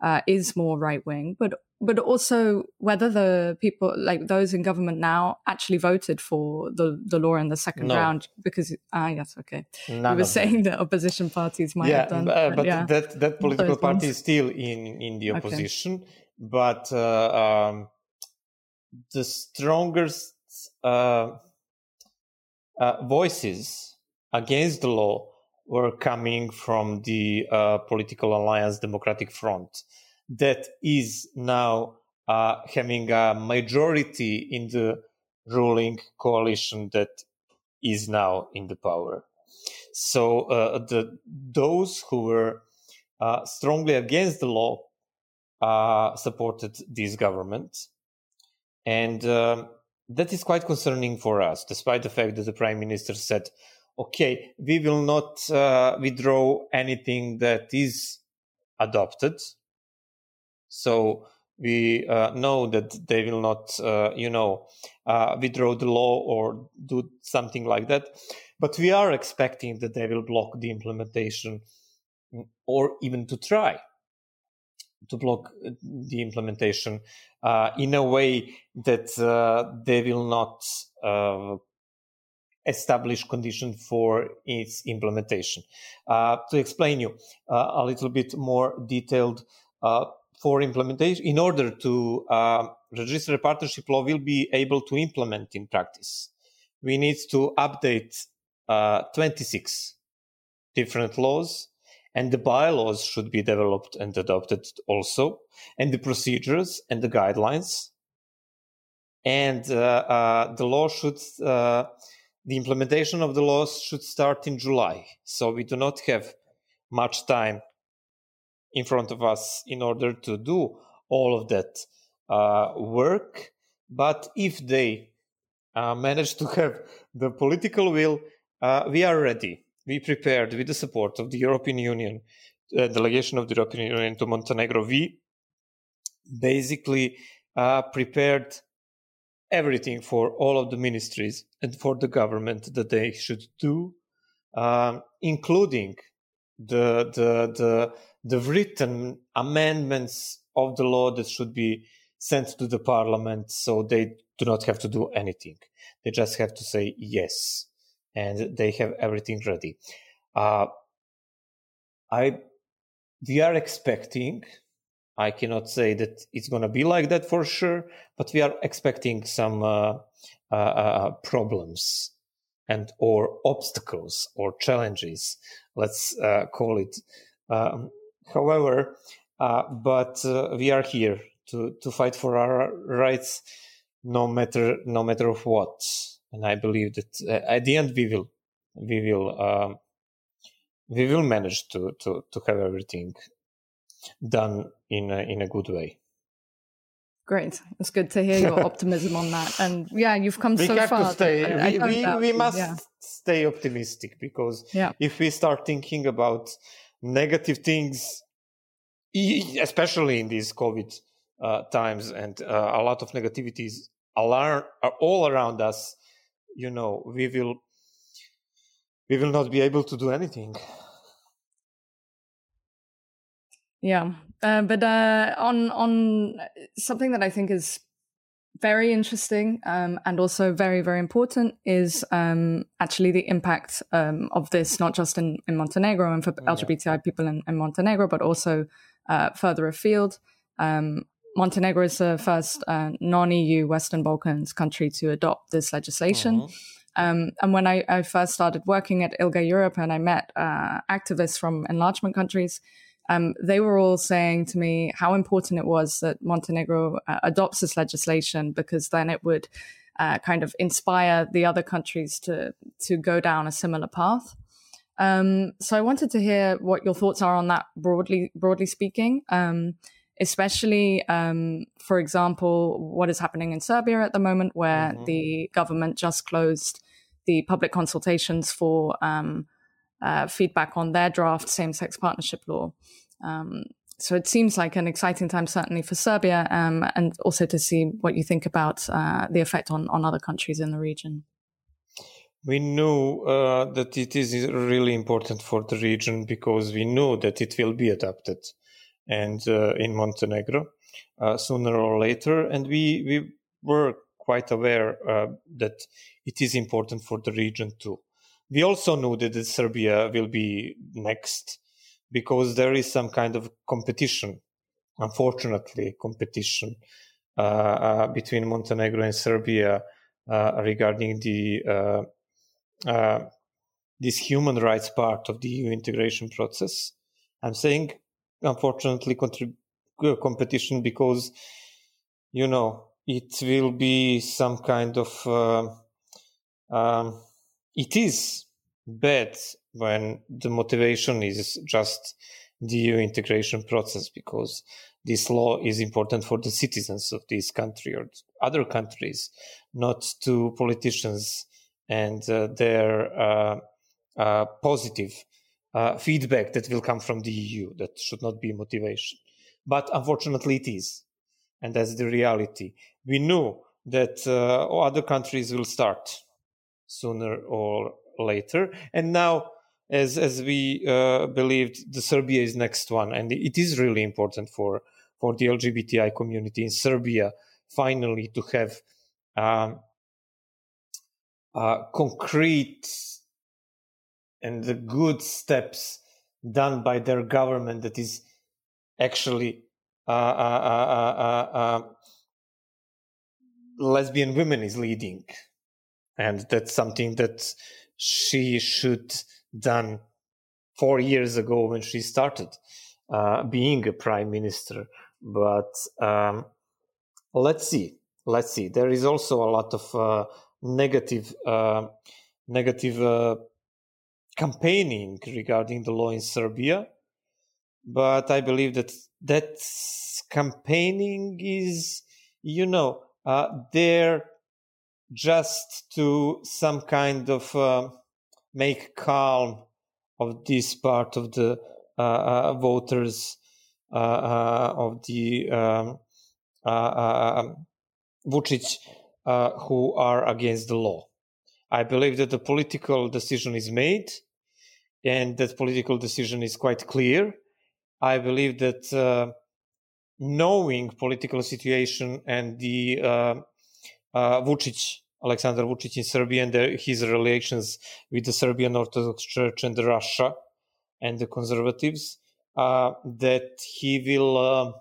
uh, 0.00 0.20
is 0.26 0.54
more 0.54 0.78
right 0.78 1.04
wing, 1.04 1.36
but 1.38 1.54
but 1.84 1.98
also 1.98 2.64
whether 2.78 3.08
the 3.08 3.56
people 3.60 3.94
like 3.96 4.26
those 4.26 4.54
in 4.54 4.62
government 4.62 4.98
now 4.98 5.38
actually 5.46 5.78
voted 5.78 6.20
for 6.20 6.70
the, 6.72 7.00
the 7.04 7.18
law 7.18 7.34
in 7.36 7.48
the 7.48 7.56
second 7.56 7.88
no. 7.88 7.94
round 7.94 8.28
because 8.42 8.74
ah 8.92 9.08
yes 9.08 9.34
okay 9.38 9.66
None 9.88 10.12
you 10.12 10.18
were 10.18 10.24
saying 10.24 10.62
that 10.64 10.80
opposition 10.80 11.30
parties 11.30 11.76
might 11.76 11.88
yeah, 11.88 12.00
have 12.00 12.08
done 12.08 12.28
uh, 12.28 12.50
but 12.56 12.66
yeah. 12.66 12.86
that 12.86 13.20
that 13.20 13.40
political 13.40 13.76
party 13.76 14.08
is 14.08 14.16
still 14.16 14.48
in 14.48 15.00
in 15.00 15.18
the 15.18 15.32
opposition 15.32 15.94
okay. 15.94 16.10
but 16.38 16.90
uh, 16.92 17.68
um, 17.68 17.88
the 19.12 19.24
strongest 19.24 20.34
uh, 20.82 21.32
uh, 22.80 23.06
voices 23.06 23.96
against 24.32 24.80
the 24.80 24.88
law 24.88 25.28
were 25.66 25.92
coming 25.92 26.50
from 26.50 27.02
the 27.02 27.46
uh, 27.50 27.78
political 27.78 28.36
alliance 28.36 28.78
democratic 28.78 29.30
front 29.30 29.82
that 30.28 30.66
is 30.82 31.28
now 31.34 31.96
uh, 32.28 32.56
having 32.72 33.10
a 33.10 33.34
majority 33.34 34.36
in 34.50 34.68
the 34.68 35.02
ruling 35.46 35.98
coalition 36.18 36.90
that 36.92 37.24
is 37.82 38.08
now 38.08 38.48
in 38.54 38.66
the 38.68 38.76
power. 38.76 39.24
So 39.92 40.42
uh, 40.42 40.78
the 40.78 41.18
those 41.26 42.02
who 42.10 42.22
were 42.22 42.62
uh, 43.20 43.44
strongly 43.44 43.94
against 43.94 44.40
the 44.40 44.46
law 44.46 44.82
uh, 45.60 46.16
supported 46.16 46.76
this 46.88 47.16
government, 47.16 47.76
and 48.84 49.24
um, 49.24 49.68
that 50.08 50.32
is 50.32 50.42
quite 50.42 50.66
concerning 50.66 51.18
for 51.18 51.40
us, 51.40 51.64
despite 51.64 52.02
the 52.02 52.10
fact 52.10 52.36
that 52.36 52.42
the 52.42 52.52
prime 52.52 52.80
minister 52.80 53.14
said, 53.14 53.48
"Okay, 53.98 54.52
we 54.58 54.80
will 54.80 55.02
not 55.02 55.48
uh, 55.50 55.96
withdraw 56.00 56.64
anything 56.72 57.38
that 57.38 57.68
is 57.72 58.18
adopted." 58.80 59.38
So 60.74 61.26
we 61.56 62.06
uh, 62.08 62.30
know 62.34 62.66
that 62.66 63.06
they 63.06 63.24
will 63.24 63.40
not, 63.40 63.78
uh, 63.78 64.10
you 64.16 64.28
know, 64.28 64.66
uh, 65.06 65.36
withdraw 65.40 65.76
the 65.76 65.86
law 65.86 66.18
or 66.20 66.68
do 66.84 67.10
something 67.22 67.64
like 67.64 67.86
that. 67.88 68.08
But 68.58 68.76
we 68.78 68.90
are 68.90 69.12
expecting 69.12 69.78
that 69.78 69.94
they 69.94 70.06
will 70.06 70.22
block 70.22 70.58
the 70.58 70.70
implementation 70.70 71.60
mm, 72.34 72.48
or 72.66 72.96
even 73.02 73.26
to 73.28 73.36
try 73.36 73.78
to 75.10 75.16
block 75.16 75.50
uh, 75.64 75.70
the 75.82 76.22
implementation 76.22 77.00
uh, 77.44 77.70
in 77.78 77.94
a 77.94 78.02
way 78.02 78.56
that 78.74 79.16
uh, 79.18 79.70
they 79.86 80.02
will 80.02 80.24
not 80.24 80.64
establish 82.66 83.22
conditions 83.24 83.86
for 83.86 84.28
its 84.46 84.82
implementation. 84.86 85.62
to 86.08 86.56
explain 86.56 86.98
you 86.98 87.14
a 87.48 87.84
little 87.84 88.08
bit 88.08 88.34
more 88.34 88.82
detailed, 88.86 89.44
for 90.40 90.62
implementation, 90.62 91.24
in 91.24 91.38
order 91.38 91.70
to 91.70 92.26
uh, 92.28 92.68
register 92.96 93.34
a 93.34 93.38
partnership 93.38 93.88
law 93.88 94.04
will 94.04 94.18
be 94.18 94.48
able 94.52 94.80
to 94.82 94.96
implement 94.96 95.54
in 95.54 95.66
practice, 95.66 96.30
we 96.82 96.98
need 96.98 97.16
to 97.30 97.52
update 97.58 98.26
uh, 98.68 99.02
26 99.14 99.94
different 100.74 101.18
laws, 101.18 101.68
and 102.14 102.30
the 102.30 102.38
bylaws 102.38 103.02
should 103.04 103.30
be 103.30 103.42
developed 103.42 103.96
and 103.96 104.16
adopted 104.16 104.66
also, 104.86 105.40
and 105.78 105.92
the 105.92 105.98
procedures 105.98 106.82
and 106.90 107.02
the 107.02 107.08
guidelines. 107.08 107.90
And 109.24 109.70
uh, 109.70 110.04
uh 110.06 110.54
the 110.54 110.66
law 110.66 110.88
should, 110.88 111.18
uh, 111.42 111.84
the 112.44 112.56
implementation 112.56 113.22
of 113.22 113.34
the 113.34 113.42
laws 113.42 113.80
should 113.80 114.02
start 114.02 114.46
in 114.46 114.58
July. 114.58 115.06
So 115.24 115.50
we 115.50 115.64
do 115.64 115.76
not 115.76 116.00
have 116.00 116.34
much 116.90 117.26
time 117.26 117.62
in 118.74 118.84
front 118.84 119.10
of 119.10 119.22
us 119.22 119.62
in 119.66 119.80
order 119.80 120.12
to 120.12 120.36
do 120.36 120.76
all 121.08 121.40
of 121.40 121.48
that 121.48 121.78
uh, 122.28 122.72
work. 122.76 123.52
But 123.88 124.28
if 124.36 124.58
they 124.66 125.10
uh, 125.74 125.94
manage 125.94 126.34
to 126.36 126.46
have 126.46 126.80
the 127.14 127.30
political 127.30 127.92
will, 127.92 128.20
uh, 128.60 128.84
we 128.90 129.04
are 129.04 129.18
ready. 129.18 129.64
We 129.86 130.00
prepared 130.00 130.54
with 130.54 130.66
the 130.66 130.74
support 130.74 131.18
of 131.18 131.30
the 131.30 131.38
European 131.38 131.78
Union, 131.78 132.22
uh, 132.76 132.88
delegation 132.88 133.38
of 133.38 133.48
the 133.48 133.54
European 133.54 133.92
Union 133.92 134.16
to 134.16 134.26
Montenegro. 134.26 134.86
We 134.86 135.20
basically 136.40 137.16
uh, 137.56 137.82
prepared 137.82 138.54
everything 139.50 140.00
for 140.00 140.30
all 140.30 140.58
of 140.58 140.70
the 140.70 140.76
ministries 140.76 141.44
and 141.62 141.78
for 141.78 141.94
the 141.94 142.08
government 142.08 142.74
that 142.74 142.88
they 142.88 143.12
should 143.12 143.44
do, 143.60 143.94
um, 144.56 145.02
including 145.20 145.96
the 146.58 147.10
the 147.14 147.52
the 147.60 147.92
the 148.24 148.40
written 148.40 149.18
amendments 149.36 150.40
of 150.56 150.76
the 150.76 150.84
law 150.84 151.10
that 151.12 151.28
should 151.28 151.52
be 151.54 151.84
sent 152.18 152.48
to 152.58 152.66
the 152.66 152.78
parliament, 152.78 153.50
so 153.50 153.82
they 153.82 154.16
do 154.38 154.44
not 154.46 154.64
have 154.64 154.78
to 154.80 154.88
do 154.88 155.08
anything. 155.08 155.56
They 156.04 156.10
just 156.10 156.38
have 156.38 156.54
to 156.54 156.64
say 156.64 156.94
yes, 156.98 157.66
and 158.14 158.56
they 158.56 158.70
have 158.72 158.94
everything 158.98 159.40
ready. 159.46 159.76
Uh, 160.34 160.66
I 162.10 162.40
we 163.26 163.40
are 163.40 163.54
expecting 163.54 164.44
I 165.16 165.30
cannot 165.30 165.68
say 165.68 165.94
that 165.94 166.22
it's 166.32 166.48
going 166.48 166.62
to 166.62 166.68
be 166.68 166.84
like 166.84 167.08
that 167.10 167.28
for 167.28 167.44
sure, 167.44 167.86
but 168.18 168.32
we 168.34 168.40
are 168.40 168.54
expecting 168.62 169.24
some 169.24 169.62
uh, 169.62 169.98
uh, 170.50 170.54
uh, 170.54 171.10
problems 171.22 172.10
and 172.68 172.90
or 172.98 173.38
obstacles 173.44 174.28
or 174.34 174.56
challenges, 174.58 175.36
let's 175.76 176.18
uh, 176.18 176.46
call 176.52 176.78
it. 176.78 176.96
Um, 177.48 177.90
however, 178.32 178.96
uh, 179.40 179.62
but 179.70 180.24
uh, 180.24 180.56
we 180.56 180.70
are 180.70 180.82
here 180.82 181.20
to 181.46 181.74
to 181.82 181.90
fight 181.90 182.16
for 182.16 182.36
our 182.36 182.74
rights, 182.86 183.42
no 184.02 184.26
matter 184.26 184.78
no 184.86 185.02
matter 185.02 185.28
of 185.28 185.44
what. 185.46 185.82
And 186.32 186.44
I 186.44 186.56
believe 186.56 186.94
that 186.94 187.20
at 187.46 187.64
the 187.64 187.76
end 187.76 187.92
we 187.96 188.06
will 188.08 188.28
we 188.74 189.00
will 189.00 189.40
um, 189.40 189.76
we 190.88 191.06
will 191.06 191.22
manage 191.22 191.68
to 191.68 191.92
to 192.00 192.24
to 192.30 192.40
have 192.46 192.58
everything 192.58 193.14
done 194.26 194.70
in 194.90 195.10
a, 195.10 195.20
in 195.20 195.42
a 195.42 195.48
good 195.48 195.68
way. 195.68 195.98
Great. 197.26 197.62
It's 197.80 197.88
good 197.90 198.10
to 198.10 198.22
hear 198.22 198.38
your 198.38 198.64
optimism 198.66 199.16
on 199.16 199.30
that. 199.30 199.58
And 199.58 199.88
yeah, 199.90 200.14
you've 200.14 200.38
come 200.38 200.56
we 200.56 200.66
so 200.66 200.76
have 200.76 200.90
far. 200.90 201.08
To 201.08 201.12
stay, 201.12 201.44
I, 201.44 201.70
we, 201.86 202.04
I 202.04 202.16
we, 202.16 202.26
we 202.26 202.32
must 202.32 202.58
yeah. 202.58 202.76
stay 202.98 203.46
optimistic 203.46 204.18
because 204.20 204.68
yeah. 204.74 204.92
if 205.00 205.18
we 205.18 205.30
start 205.30 205.64
thinking 205.64 206.06
about 206.06 206.50
negative 207.04 207.58
things, 207.58 208.22
especially 209.60 210.20
in 210.20 210.28
these 210.28 210.52
COVID 210.52 210.92
uh, 211.40 211.62
times, 211.64 212.10
and 212.10 212.40
uh, 212.42 212.72
a 212.74 212.82
lot 212.82 213.02
of 213.02 213.10
negativities 213.10 213.88
are 214.16 214.66
all 215.00 215.28
around 215.28 215.60
us, 215.60 215.96
you 216.56 216.70
know, 216.70 217.02
we 217.06 217.28
will 217.28 217.56
we 219.10 219.18
will 219.18 219.30
not 219.30 219.50
be 219.50 219.60
able 219.60 219.84
to 219.84 219.96
do 219.96 220.10
anything. 220.10 220.54
Yeah, 223.82 224.14
uh, 224.42 224.62
but 224.62 224.82
uh, 224.82 225.34
on 225.36 225.70
on 225.70 226.36
something 226.78 227.12
that 227.12 227.22
I 227.22 227.28
think 227.28 227.50
is 227.50 227.80
very 228.60 228.92
interesting 228.92 229.60
um, 229.66 229.98
and 230.06 230.20
also 230.20 230.52
very 230.52 230.80
very 230.80 230.98
important 230.98 231.54
is 231.64 232.04
um, 232.12 232.64
actually 232.80 233.10
the 233.10 233.28
impact 233.28 233.82
um, 233.92 234.28
of 234.32 234.48
this 234.50 234.78
not 234.78 234.94
just 234.94 235.18
in, 235.18 235.38
in 235.48 235.56
Montenegro 235.56 236.12
and 236.12 236.22
for 236.22 236.32
yeah. 236.42 236.50
LGBTI 236.50 237.02
people 237.02 237.26
in, 237.26 237.42
in, 237.48 237.56
Montenegro, 237.56 238.08
but 238.08 238.22
also 238.22 238.66
uh, 239.08 239.30
further 239.30 239.66
afield. 239.66 240.18
Um, 240.58 241.04
Montenegro 241.36 241.84
is 241.84 241.98
the 241.98 242.16
first 242.16 242.62
uh, 242.68 242.90
non-EU 243.00 243.66
Western 243.66 244.02
Balkans 244.02 244.52
country 244.52 244.88
to 244.90 245.10
adopt 245.10 245.50
this 245.50 245.72
legislation. 245.72 246.42
Mm-hmm. 246.42 246.54
Um, 246.96 247.30
and 247.42 247.52
when 247.52 247.66
I, 247.66 247.84
I, 247.88 248.02
first 248.02 248.34
started 248.34 248.62
working 248.66 249.02
at 249.02 249.18
ILGA 249.18 249.48
Europe 249.48 249.78
and 249.78 249.92
I 249.92 249.98
met 249.98 250.30
uh, 250.36 250.80
activists 250.88 251.36
from 251.36 251.66
enlargement 251.68 252.14
countries, 252.14 252.60
um, 253.08 253.34
they 253.42 253.60
were 253.60 253.78
all 253.78 253.98
saying 253.98 254.46
to 254.46 254.58
me 254.58 254.92
how 254.94 255.14
important 255.14 255.60
it 255.60 255.66
was 255.66 256.00
that 256.00 256.22
Montenegro 256.22 256.98
uh, 257.06 257.20
adopts 257.22 257.60
this 257.60 257.76
legislation 257.76 258.52
because 258.52 258.88
then 258.88 259.10
it 259.10 259.22
would 259.22 259.48
uh, 259.98 260.18
kind 260.18 260.42
of 260.42 260.54
inspire 260.58 261.28
the 261.32 261.44
other 261.44 261.62
countries 261.62 262.18
to 262.20 262.54
to 262.80 262.96
go 262.96 263.20
down 263.20 263.46
a 263.46 263.52
similar 263.52 263.86
path. 263.86 264.34
Um, 264.98 265.52
so 265.60 265.76
I 265.76 265.80
wanted 265.80 266.10
to 266.12 266.20
hear 266.20 266.56
what 266.60 266.84
your 266.84 266.94
thoughts 266.94 267.20
are 267.20 267.36
on 267.36 267.48
that 267.48 267.66
broadly 267.76 268.32
broadly 268.34 268.66
speaking, 268.66 269.22
um, 269.28 269.74
especially 270.20 271.06
um, 271.08 271.66
for 271.78 271.98
example 271.98 272.78
what 272.90 273.10
is 273.10 273.18
happening 273.18 273.52
in 273.52 273.60
Serbia 273.60 274.02
at 274.02 274.12
the 274.12 274.18
moment, 274.18 274.52
where 274.54 274.92
mm-hmm. 274.92 275.04
the 275.04 275.50
government 275.52 275.98
just 275.98 276.26
closed 276.26 276.82
the 277.26 277.42
public 277.42 277.72
consultations 277.72 278.52
for 278.52 278.96
um, 279.02 279.46
uh, 280.04 280.26
feedback 280.26 280.76
on 280.76 280.92
their 280.92 281.10
draft 281.10 281.48
same 281.48 281.72
sex 281.72 281.96
partnership 281.96 282.42
law. 282.46 282.72
Um, 283.24 283.64
so 283.98 284.14
it 284.14 284.26
seems 284.26 284.58
like 284.58 284.76
an 284.76 284.86
exciting 284.86 285.28
time, 285.28 285.46
certainly 285.46 285.82
for 285.82 285.94
Serbia, 285.94 286.46
um, 286.50 286.84
and 286.94 287.14
also 287.24 287.46
to 287.46 287.58
see 287.58 287.92
what 288.00 288.14
you 288.14 288.24
think 288.24 288.44
about 288.44 288.88
uh, 288.88 289.28
the 289.30 289.40
effect 289.40 289.70
on, 289.70 289.88
on 289.88 290.04
other 290.04 290.18
countries 290.18 290.60
in 290.60 290.72
the 290.72 290.78
region. 290.78 291.24
We 292.46 292.58
know 292.58 293.22
uh, 293.22 293.72
that 293.72 293.96
it 293.96 294.14
is 294.14 294.50
really 294.50 294.94
important 294.94 295.40
for 295.40 295.64
the 295.66 295.76
region 295.76 296.26
because 296.26 296.74
we 296.74 296.84
know 296.84 297.16
that 297.16 297.40
it 297.40 297.54
will 297.58 297.72
be 297.72 297.88
adopted, 297.88 298.38
and 299.08 299.40
uh, 299.48 299.74
in 299.76 299.94
Montenegro 299.94 300.66
uh, 301.20 301.38
sooner 301.38 301.74
or 301.74 301.98
later, 301.98 302.46
and 302.46 302.66
we 302.66 303.04
we 303.06 303.32
were 303.62 303.94
quite 304.18 304.50
aware 304.50 304.98
uh, 305.08 305.26
that 305.56 305.76
it 306.26 306.42
is 306.42 306.54
important 306.54 307.02
for 307.02 307.20
the 307.24 307.32
region 307.32 307.70
too. 307.78 308.00
We 308.50 308.62
also 308.62 308.96
knew 308.96 309.16
that 309.16 309.34
Serbia 309.46 310.10
will 310.12 310.28
be 310.28 310.76
next 310.94 311.58
because 312.12 312.54
there 312.54 312.72
is 312.74 312.90
some 312.90 313.08
kind 313.08 313.36
of 313.36 313.50
competition, 313.68 314.40
unfortunately, 314.98 315.96
competition 316.00 316.76
uh, 317.36 317.40
uh, 317.40 318.06
between 318.08 318.46
Montenegro 318.46 319.02
and 319.02 319.14
Serbia 319.14 319.82
uh, 320.30 320.52
regarding 320.62 321.18
the 321.20 321.62
uh, 321.68 322.02
uh, 322.88 323.24
this 323.98 324.18
human 324.18 324.56
rights 324.56 324.90
part 324.90 325.28
of 325.28 325.40
the 325.40 325.48
EU 325.48 325.70
integration 325.72 326.28
process. 326.28 326.92
I'm 327.42 327.54
saying, 327.54 327.92
unfortunately, 328.42 329.14
contrib- 329.16 329.54
competition 330.20 330.82
because 330.82 331.32
you 332.32 332.46
know 332.46 332.88
it 333.06 333.34
will 333.42 333.72
be 333.72 334.20
some 334.20 334.58
kind 334.58 334.96
of 334.96 335.26
um, 336.70 337.20
it 337.76 337.96
is 337.96 338.46
bad 338.86 339.36
when 339.72 340.20
the 340.28 340.50
motivation 340.50 341.22
is 341.22 341.58
just 341.66 342.14
the 342.60 342.76
EU 342.76 342.96
integration 342.96 343.62
process 343.64 344.08
because 344.08 344.62
this 345.04 345.28
law 345.28 345.58
is 345.62 345.80
important 345.80 346.24
for 346.24 346.38
the 346.38 346.50
citizens 346.50 347.12
of 347.12 347.22
this 347.28 347.50
country 347.50 347.94
or 347.94 348.06
other 348.40 348.64
countries, 348.64 349.30
not 349.74 350.04
to 350.22 350.54
politicians 350.56 351.46
and 351.88 352.22
uh, 352.30 352.48
their 352.56 353.12
uh, 353.20 353.60
uh, 354.16 354.46
positive 354.62 355.12
uh, 355.74 355.98
feedback 355.98 356.52
that 356.52 356.68
will 356.68 356.80
come 356.80 357.00
from 357.00 357.20
the 357.20 357.32
EU. 357.32 357.74
That 357.76 357.98
should 357.98 358.22
not 358.22 358.40
be 358.40 358.52
motivation. 358.52 359.18
But 359.66 359.90
unfortunately, 359.92 360.56
it 360.56 360.68
is. 360.68 361.02
And 361.60 361.74
that's 361.74 361.96
the 361.96 362.06
reality. 362.06 362.74
We 363.06 363.18
knew 363.18 363.58
that 363.86 364.26
uh, 364.26 364.66
other 364.68 365.02
countries 365.02 365.52
will 365.52 365.64
start 365.64 366.08
sooner 367.00 367.36
or 367.36 367.94
later. 368.18 368.72
And 368.92 369.12
now, 369.12 369.50
as 369.90 370.16
as 370.18 370.42
we 370.42 370.84
uh, 370.86 371.26
believed, 371.26 371.92
the 371.92 372.00
Serbia 372.00 372.42
is 372.42 372.56
next 372.56 372.90
one, 372.90 373.12
and 373.12 373.32
it 373.32 373.58
is 373.58 373.78
really 373.78 374.02
important 374.02 374.48
for 374.48 374.82
for 375.20 375.34
the 375.34 375.46
LGBTI 375.46 376.14
community 376.14 376.62
in 376.64 376.70
Serbia 376.70 377.32
finally 377.74 378.30
to 378.34 378.42
have 378.52 378.72
um, 379.36 379.80
uh, 381.54 381.84
concrete 381.94 382.86
and 384.42 384.64
the 384.64 384.74
good 384.74 385.22
steps 385.22 386.00
done 386.50 386.82
by 386.82 386.98
their 386.98 387.22
government 387.22 387.82
that 387.82 387.98
is 387.98 388.22
actually 389.00 389.64
uh, 390.06 390.10
uh, 390.10 391.14
uh, 391.18 391.56
uh 391.56 391.82
lesbian 393.78 394.34
women 394.34 394.62
is 394.62 394.76
leading 394.76 395.24
and 396.18 396.46
that's 396.50 396.72
something 396.72 397.16
that 397.16 397.54
she 397.96 398.58
should 398.58 399.14
done 399.56 400.00
four 400.78 401.00
years 401.00 401.36
ago 401.36 401.66
when 401.66 401.80
she 401.80 402.00
started 402.00 402.48
uh, 403.12 403.42
being 403.44 403.86
a 403.86 403.92
prime 403.92 404.30
minister. 404.30 404.86
But 405.22 405.72
um, 406.00 406.46
let's 407.32 407.68
see, 407.68 407.96
let's 408.26 408.52
see. 408.52 408.68
There 408.68 408.90
is 408.90 409.04
also 409.04 409.42
a 409.42 409.50
lot 409.50 409.72
of 409.74 409.94
uh, 409.94 410.24
negative, 410.62 411.34
uh, 411.46 411.86
negative 412.48 413.00
uh, 413.00 413.36
campaigning 414.36 415.18
regarding 415.26 415.84
the 415.84 415.92
law 415.92 416.10
in 416.10 416.20
Serbia. 416.20 416.88
But 417.86 418.30
I 418.30 418.40
believe 418.40 418.74
that 418.74 418.92
that 419.22 419.58
campaigning 420.30 421.38
is, 421.40 422.02
you 422.42 422.66
know, 422.66 423.04
uh, 423.26 423.48
there 423.72 424.24
just 425.14 425.84
to 425.94 426.40
some 426.42 426.80
kind 426.82 427.30
of 427.30 427.54
uh, 427.56 427.88
make 428.52 428.96
calm 428.96 429.62
of 430.20 430.44
this 430.44 430.74
part 430.74 431.16
of 431.16 431.32
the 431.32 431.58
uh, 431.96 432.02
uh 432.02 432.54
voters 432.54 433.36
uh, 433.92 433.96
uh, 433.96 434.74
of 434.76 435.04
the 435.06 435.50
um, 435.50 435.98
um, 436.64 437.66
Vucic 438.26 438.78
who 439.68 439.94
are 439.94 440.28
against 440.28 440.68
the 440.68 440.76
law. 440.76 441.06
I 441.70 441.82
believe 441.82 442.16
that 442.18 442.30
the 442.30 442.38
political 442.38 443.08
decision 443.08 443.54
is 443.54 443.70
made 443.70 444.10
and 445.04 445.36
that 445.38 445.56
political 445.56 445.98
decision 445.98 446.42
is 446.42 446.56
quite 446.56 446.86
clear. 446.86 447.34
I 448.00 448.18
believe 448.18 448.58
that 448.58 448.92
uh, 448.92 449.32
knowing 450.18 450.90
political 450.90 451.42
situation 451.42 452.22
and 452.26 452.58
the 452.58 453.00
uh, 453.02 453.34
uh, 454.14 454.42
Vucic, 454.42 455.00
Alexander 455.24 455.62
Vucic 455.62 455.96
in 455.96 456.04
Serbia 456.04 456.42
and 456.42 456.52
the, 456.52 456.76
his 456.78 457.06
relations 457.06 457.78
with 458.10 458.24
the 458.24 458.32
Serbian 458.32 458.76
Orthodox 458.76 459.22
Church 459.22 459.64
and 459.64 459.78
Russia 459.78 460.34
and 461.00 461.18
the 461.18 461.26
conservatives, 461.26 462.18
uh, 462.56 462.92
that 463.04 463.58
he 463.78 464.02
will 464.06 464.36
uh, 464.36 464.72